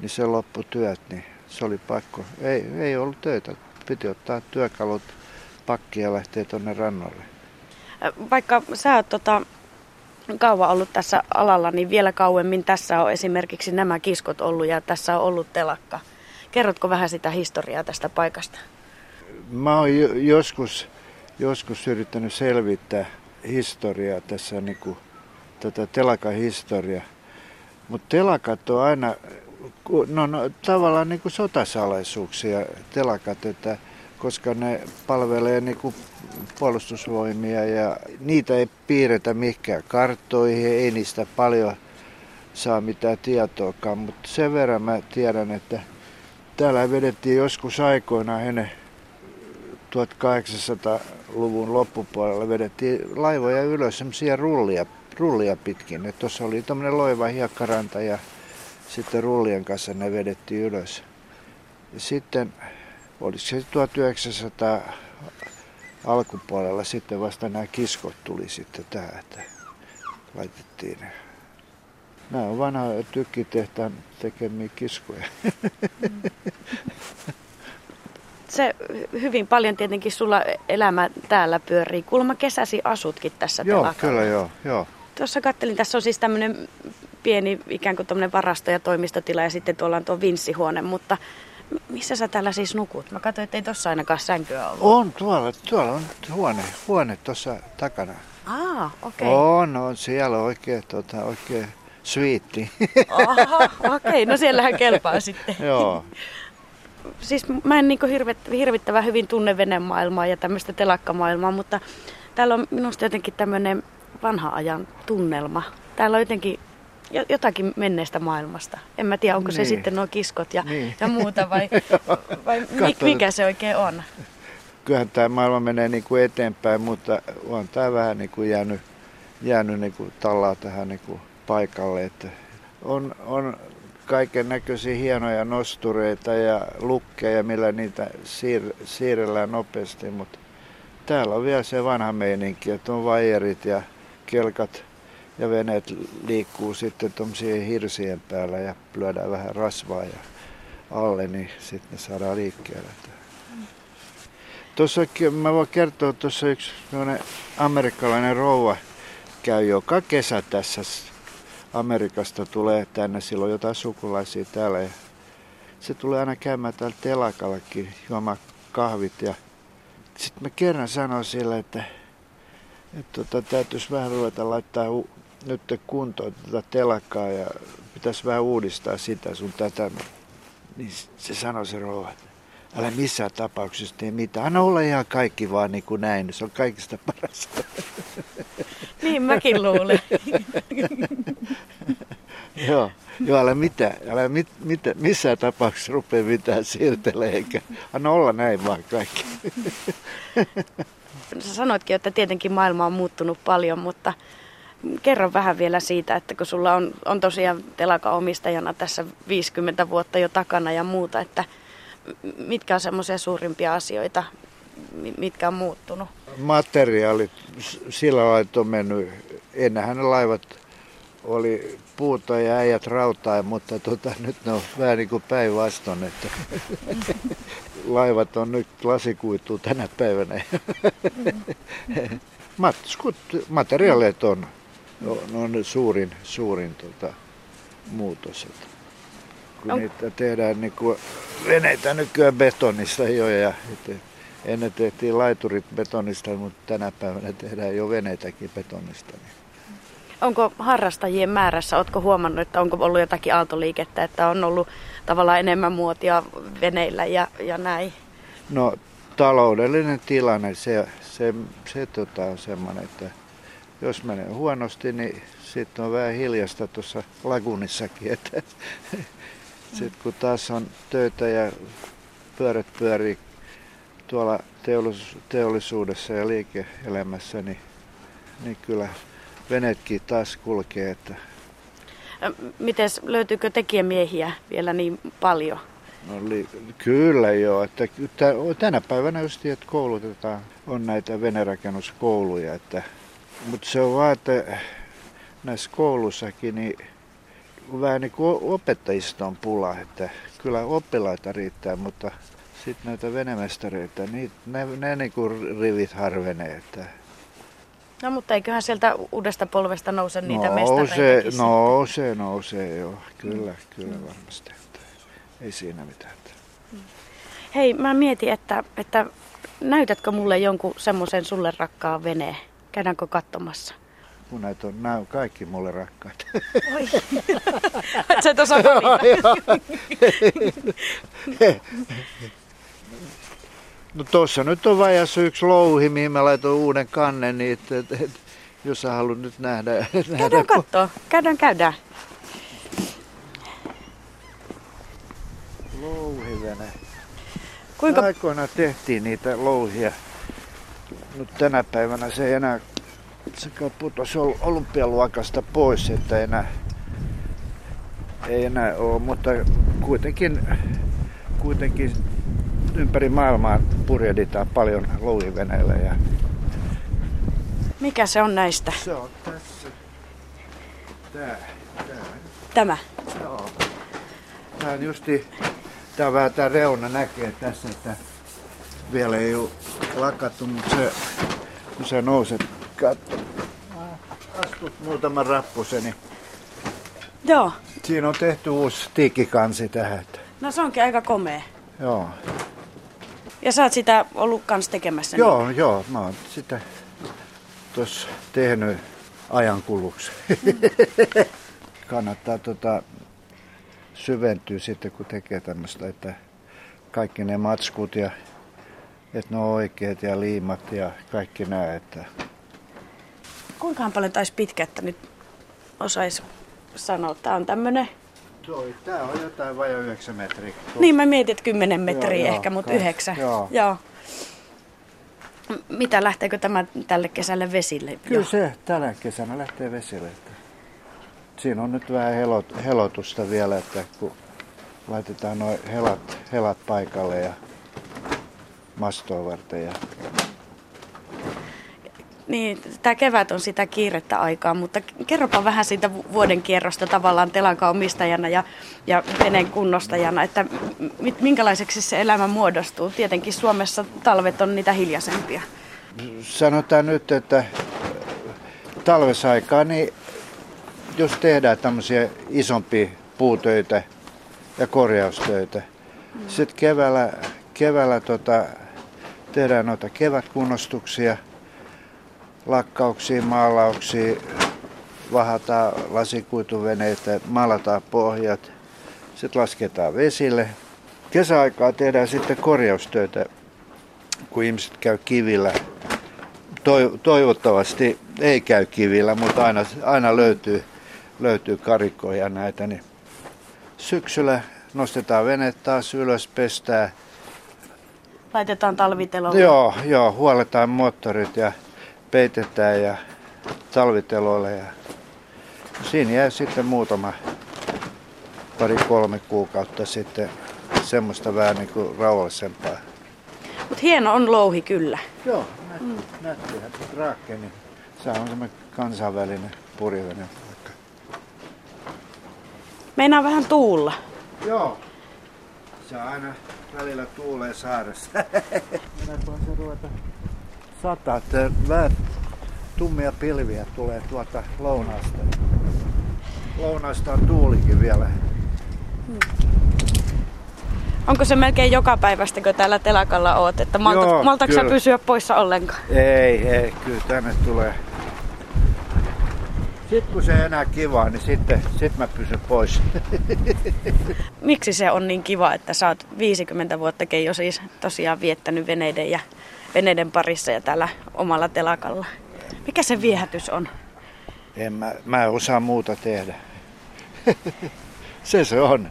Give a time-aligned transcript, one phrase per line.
[0.00, 2.24] niin se loppui työt, niin se oli pakko.
[2.42, 3.54] Ei, ei ollut töitä.
[3.86, 5.02] Piti ottaa työkalut
[5.66, 7.22] pakki ja lähteä tuonne rannalle.
[8.30, 9.42] Vaikka sä oot tota,
[10.38, 15.18] kauan ollut tässä alalla, niin vielä kauemmin tässä on esimerkiksi nämä kiskot ollut ja tässä
[15.18, 16.00] on ollut telakka.
[16.50, 18.58] Kerrotko vähän sitä historiaa tästä paikasta?
[19.50, 20.88] Mä oon jo- joskus,
[21.38, 23.06] joskus yrittänyt selvittää
[23.48, 24.96] historiaa tässä, niin kuin,
[25.60, 27.04] tätä telakan historiaa.
[27.88, 29.14] Mutta telakat on aina,
[30.08, 33.78] no, no tavallaan niin kuin sotasalaisuuksia telakat, että
[34.18, 35.94] koska ne palvelee niin kuin
[36.58, 41.74] puolustusvoimia ja niitä ei piirretä mihinkään karttoihin, ei niistä paljon
[42.54, 45.80] saa mitään tietoakaan, mutta sen verran mä tiedän, että
[46.56, 48.70] täällä vedettiin joskus aikoinaan ennen
[49.90, 54.86] 1800-luvun loppupuolella vedettiin laivoja ylös semmoisia rullia,
[55.18, 56.14] rullia pitkin.
[56.18, 58.18] Tuossa oli tämmöinen loiva hiekkaranta ja
[58.88, 61.02] sitten rullien kanssa ne vedettiin ylös.
[61.92, 62.54] Ja sitten,
[63.20, 64.80] oliko se 1900
[66.04, 69.42] alkupuolella sitten vasta nämä kiskot tuli sitten tähän, että
[70.34, 71.12] laitettiin ne.
[72.30, 75.24] Nämä on vanha tykkitehtaan tekemiä kiskoja.
[78.48, 78.76] Se
[79.12, 82.02] hyvin paljon tietenkin sulla elämä täällä pyörii.
[82.02, 84.00] Kulma kesäsi asutkin tässä joo, telakalla.
[84.00, 84.86] kyllä joo, joo.
[85.14, 86.68] Tuossa kattelin, tässä on siis tämmöinen
[87.28, 91.16] pieni ikään kuin tämmöinen varasto- ja toimistotila ja sitten tuolla on tuo vinssihuone, mutta
[91.88, 93.10] missä sä täällä siis nukut?
[93.10, 94.82] Mä katsoin, että ei tossa ainakaan sänkyä ollut.
[94.82, 98.12] On tuolla, tuolla on huone, huone tuossa takana.
[98.46, 99.28] Aa, okei.
[99.28, 101.66] On, on siellä on oikein, tota, oikein
[102.02, 102.70] sviitti.
[103.10, 105.56] Aha, okei, no siellähän kelpaa sitten.
[105.60, 106.04] Joo,
[107.20, 111.80] Siis mä en niin hirvet, hirvittävän hyvin tunne venemaailmaa ja tämmöistä telakkamaailmaa, mutta
[112.34, 113.82] täällä on minusta jotenkin tämmöinen
[114.22, 115.62] vanha ajan tunnelma.
[115.96, 116.67] Täällä on jotenkin jo-
[117.28, 118.78] jotakin menneestä maailmasta.
[118.98, 119.66] En mä tiedä, onko se Niin.
[119.68, 120.94] sitten nuo kiskot ja, Niin.
[121.00, 121.68] ja muuta vai,
[122.46, 124.02] vai Katso- mikä se oikein on?
[124.84, 128.80] kyllähän tämä maailma menee niin kuin eteenpäin, mutta on tämä vähän niin kuin jäänyt,
[129.42, 132.04] jäänyt niin kuin tallaa tähän niin kuin paikalle.
[132.04, 132.28] Että
[132.82, 133.56] on, on
[134.06, 140.38] kaiken näköisiä hienoja nostureita ja lukkeja, millä niitä siir- siirrellään nopeasti, mutta
[141.06, 143.82] täällä on vielä se vanha meininki, että on vaijerit ja
[144.26, 144.84] kelkat
[145.38, 145.94] ja veneet
[146.26, 150.18] liikkuu sitten tuommoisien hirsien päällä ja lyödään vähän rasvaa ja
[150.90, 152.88] alle, niin sitten ne saadaan liikkeelle.
[154.76, 156.70] Tuossa, mä voin kertoa, että tuossa yksi
[157.58, 158.76] amerikkalainen rouva
[159.42, 160.82] käy joka kesä tässä
[161.74, 164.78] Amerikasta tulee tänne, silloin jotain sukulaisia täällä.
[164.78, 164.88] Ja
[165.80, 168.36] se tulee aina käymään täällä telakallakin juomaan
[168.72, 169.22] kahvit.
[169.22, 169.34] Ja
[170.16, 171.84] sitten mä kerran sanoin sille, että,
[172.98, 175.08] että tota, täytyisi vähän ruveta laittaa u-
[175.48, 177.46] nyt kuntoon tätä telakkaa ja
[177.94, 179.90] pitäisi vähän uudistaa sitä sun tätä.
[180.76, 182.12] Niin se sanoi se rouva,
[182.76, 184.46] älä missään tapauksessa tee mitään.
[184.46, 187.64] Anna olla ihan kaikki vaan niin kuin näin, se on kaikista parasta.
[189.02, 190.00] Niin mäkin luulen.
[192.68, 192.90] Joo,
[193.20, 197.62] joo, älä mitään, älä mit, mit, missään tapauksessa rupea mitään siirtelee, eikä
[197.92, 199.24] anna olla näin vaan kaikki.
[201.38, 204.12] Sä sanoitkin, että tietenkin maailma on muuttunut paljon, mutta
[205.02, 210.18] kerro vähän vielä siitä, että kun sulla on, on tosiaan telaka omistajana tässä 50 vuotta
[210.18, 211.44] jo takana ja muuta, että
[212.38, 214.24] mitkä on semmoisia suurimpia asioita,
[215.18, 216.08] mitkä on muuttunut?
[216.38, 217.30] Materiaalit
[217.88, 219.08] sillä lailla on mennyt.
[219.54, 220.42] Ennenhän ne laivat
[221.24, 226.28] oli puuta ja äijät rautaa, mutta tota, nyt ne on vähän niin kuin päinvastoin, että
[227.88, 230.40] laivat on nyt lasikuitu tänä päivänä.
[232.58, 233.16] Matskut,
[233.48, 234.46] materiaalit on,
[235.34, 237.14] on suurin, suurin tota,
[237.90, 238.44] muutos.
[238.44, 238.66] Että
[239.62, 239.78] kun on.
[239.78, 240.98] niitä tehdään niin kuin
[241.46, 243.92] veneitä nykyään betonista jo ja että
[244.44, 249.12] ennen tehtiin laiturit betonista, mutta tänä päivänä tehdään jo veneitäkin betonista.
[249.12, 249.38] Niin.
[250.20, 254.68] Onko harrastajien määrässä, oletko huomannut, että onko ollut jotakin aaltoliikettä, että on ollut
[255.06, 256.22] tavallaan enemmän muotia
[256.60, 257.92] veneillä ja, ja näin?
[258.50, 258.74] No
[259.16, 261.34] taloudellinen tilanne, se, se,
[261.64, 263.10] se tota, on semmoinen, että
[263.82, 268.12] jos menee huonosti, niin sitten on vähän hiljasta tuossa lagunissakin.
[268.12, 268.42] Että
[269.78, 271.52] sitten kun taas on töitä ja
[272.38, 273.18] pyörät pyörii
[274.06, 274.40] tuolla
[275.28, 277.58] teollisuudessa ja liike-elämässä, niin,
[278.44, 278.88] niin kyllä
[279.50, 280.90] veneetkin taas kulkee.
[280.90, 281.14] Että...
[282.58, 285.58] Miten löytyykö tekijämiehiä vielä niin paljon?
[286.08, 287.62] No, li- kyllä joo.
[287.62, 287.88] Että
[288.58, 292.54] tänä päivänä just että koulutetaan, on näitä venerakennuskouluja.
[292.54, 292.82] Että,
[293.46, 294.58] mutta se on vaan, että
[295.44, 296.78] näissä koulussakin niin
[297.80, 299.78] vähän niin kuin opettajista on pula.
[299.78, 302.10] Että kyllä oppilaita riittää, mutta
[302.64, 306.56] sitten näitä venemestareita, niin ne, ne niin kuin rivit harvenee.
[306.56, 306.84] Että
[308.02, 312.94] No mutta eiköhän sieltä uudesta polvesta nouse niitä nousee, mestareitakin Nousee, nousee joo.
[313.18, 314.06] Kyllä, kyllä mm.
[314.06, 314.50] varmasti.
[314.50, 314.78] Että
[315.40, 316.12] ei siinä mitään.
[317.54, 319.06] Hei, mä mietin, että, että
[319.60, 322.36] näytätkö mulle jonkun semmoisen sulle rakkaan veneen?
[322.72, 323.74] Käydäänkö katsomassa?
[324.32, 326.26] Näitä on, nämä on kaikki mulle rakkaat.
[326.74, 326.88] Oi.
[328.10, 328.56] Et sä tuossa
[333.94, 338.02] No tuossa nyt on vajassa yksi louhi, mihin mä laitoin uuden kannen, niin et, et,
[338.02, 338.10] et,
[338.64, 339.86] jos sä haluat nyt nähdä.
[340.18, 340.88] Käydään katsoa.
[341.08, 341.74] Käydään, käydään.
[345.80, 346.72] Louhivene.
[347.78, 348.00] Kuinka...
[348.00, 349.92] Aikoina tehtiin niitä louhia.
[351.18, 352.60] Nyt tänä päivänä se ei enää,
[353.34, 356.46] se putosi olympialuokasta pois, että enää,
[358.28, 359.30] ei enää ole, mutta
[359.80, 360.40] kuitenkin,
[361.38, 361.92] kuitenkin
[362.74, 365.74] ympäri maailmaa purjehditaan paljon louhiveneillä.
[365.74, 365.94] Ja...
[367.80, 368.72] Mikä se on näistä?
[368.84, 369.68] Se on tässä.
[371.12, 371.36] Tää.
[371.76, 371.96] Tää.
[372.54, 372.76] Tämä?
[373.20, 373.50] Joo.
[374.58, 375.26] Tää on justi,
[375.96, 377.96] tää on vähän tää reuna näkee tässä, että
[378.92, 379.50] vielä ei ole
[379.96, 380.92] lakattu, mutta se,
[381.76, 382.44] kun sä nouset,
[382.76, 383.16] katso,
[384.44, 385.94] astut muutaman rappusen, niin
[387.24, 387.52] Joo.
[387.84, 390.04] Siinä on tehty uusi tiikkikansi tähän.
[390.40, 391.40] No se onkin aika komea.
[391.80, 392.08] Joo.
[393.42, 395.16] Ja sä oot sitä ollut kans tekemässä?
[395.16, 395.56] Joo, niin?
[395.56, 395.84] joo.
[395.88, 396.60] Mä oon sitä
[397.74, 398.78] tuossa tehnyt
[399.30, 400.10] ajan kuluksi.
[401.86, 402.82] Kannattaa tota,
[403.94, 406.14] syventyä sitten, kun tekee tämmöistä, että
[406.90, 408.10] kaikki ne matskut ja
[409.18, 411.74] että ne on oikeat ja liimat ja kaikki nämä.
[411.74, 412.04] Että...
[413.58, 414.96] Kuinka paljon taisi pitkä, että nyt
[415.80, 416.22] osais
[416.74, 417.14] sanoa?
[417.14, 417.88] Tää on tämmönen
[418.48, 420.54] Toi, tää on jotain vajaa 9 metriä.
[420.78, 423.16] Niin mä mietin, että 10 metriä joo, ehkä, mutta 9.
[423.16, 423.48] Joo.
[423.50, 423.76] joo.
[425.68, 427.98] Mitä, lähteekö tämä tälle kesälle vesille?
[428.04, 430.08] Kyllä se tällä kesänä lähtee vesille.
[431.36, 434.12] siinä on nyt vähän helot, helotusta vielä, että kun
[434.88, 437.32] laitetaan noin helat, helat paikalle ja
[438.78, 439.64] mastoa varten.
[439.64, 439.72] Ja...
[442.28, 447.70] Niin, tämä kevät on sitä kiirettä aikaa, mutta kerropa vähän siitä vuoden kierrosta tavallaan telanka
[447.70, 448.44] omistajana ja,
[448.86, 450.44] ja veneen kunnostajana, että
[451.20, 452.90] minkälaiseksi se elämä muodostuu.
[452.90, 455.40] Tietenkin Suomessa talvet on niitä hiljaisempia.
[456.22, 457.44] Sanotaan nyt, että
[458.84, 459.92] talvesaikaa niin
[460.98, 462.88] jos tehdään tämmöisiä isompia
[463.18, 463.82] puutöitä
[464.58, 465.62] ja korjaustöitä,
[466.14, 466.20] mm.
[466.28, 467.12] sitten keväällä,
[467.54, 468.44] keväällä tota,
[469.32, 471.16] tehdään noita kevätkunnostuksia,
[472.46, 474.16] lakkauksia, maalauksia,
[475.12, 478.52] vahataan lasikuituveneitä, maalataan pohjat,
[479.14, 480.48] sitten lasketaan vesille.
[481.10, 483.24] Kesäaikaa tehdään sitten korjaustöitä,
[484.30, 485.52] kun ihmiset käy kivillä.
[487.02, 490.64] Toivottavasti ei käy kivillä, mutta aina, aina löytyy,
[491.20, 492.66] löytyy karikkoja näitä.
[492.66, 492.82] Niin
[493.78, 494.40] syksyllä
[494.74, 496.90] nostetaan vene taas ylös, pestää.
[498.34, 499.40] Laitetaan talvitelolle.
[499.40, 501.52] Joo, joo, huoletaan moottorit ja
[502.10, 502.96] peitetään ja
[503.72, 504.56] talvitelolle.
[504.56, 504.64] Ja
[505.82, 507.12] siinä jää sitten muutama
[508.58, 510.30] pari-kolme kuukautta sitten
[510.82, 512.76] semmoista vähän niin kuin rauhallisempaa.
[513.58, 514.98] Mutta hieno on louhi kyllä.
[515.26, 515.96] Joo, nä- mm.
[516.20, 516.70] nättihän.
[516.96, 517.52] Raakke, niin
[518.04, 520.24] se on semmoinen kansainvälinen purjevene.
[522.96, 523.92] Meinaa vähän tuulla.
[524.46, 524.78] Joo.
[525.90, 526.34] Se aina
[526.78, 528.10] välillä tuulee saaressa.
[529.00, 529.88] Minä se ruveta
[530.82, 531.20] sataa,
[531.68, 531.90] vähän
[532.76, 535.18] tummia pilviä tulee tuolta lounaasta.
[536.58, 538.06] Lounaasta on tuulikin vielä.
[539.06, 539.18] Hmm.
[541.06, 543.60] Onko se melkein joka päivästä, kun täällä telakalla oot?
[543.60, 545.80] Että malta, maltatko pysyä poissa ollenkaan?
[545.90, 546.74] Ei, ei.
[546.84, 547.74] Kyllä tänne tulee
[549.90, 552.82] sitten kun se ei enää kivaa, niin sitten sit mä pysyn pois.
[554.40, 559.10] Miksi se on niin kiva, että sä oot 50 vuotta jo siis tosiaan viettänyt veneiden
[559.10, 559.20] ja
[559.74, 562.06] veneiden parissa ja täällä omalla telakalla?
[562.66, 563.68] Mikä se viehätys on?
[564.56, 566.34] En mä, mä en osaa muuta tehdä.
[568.24, 568.90] se se on.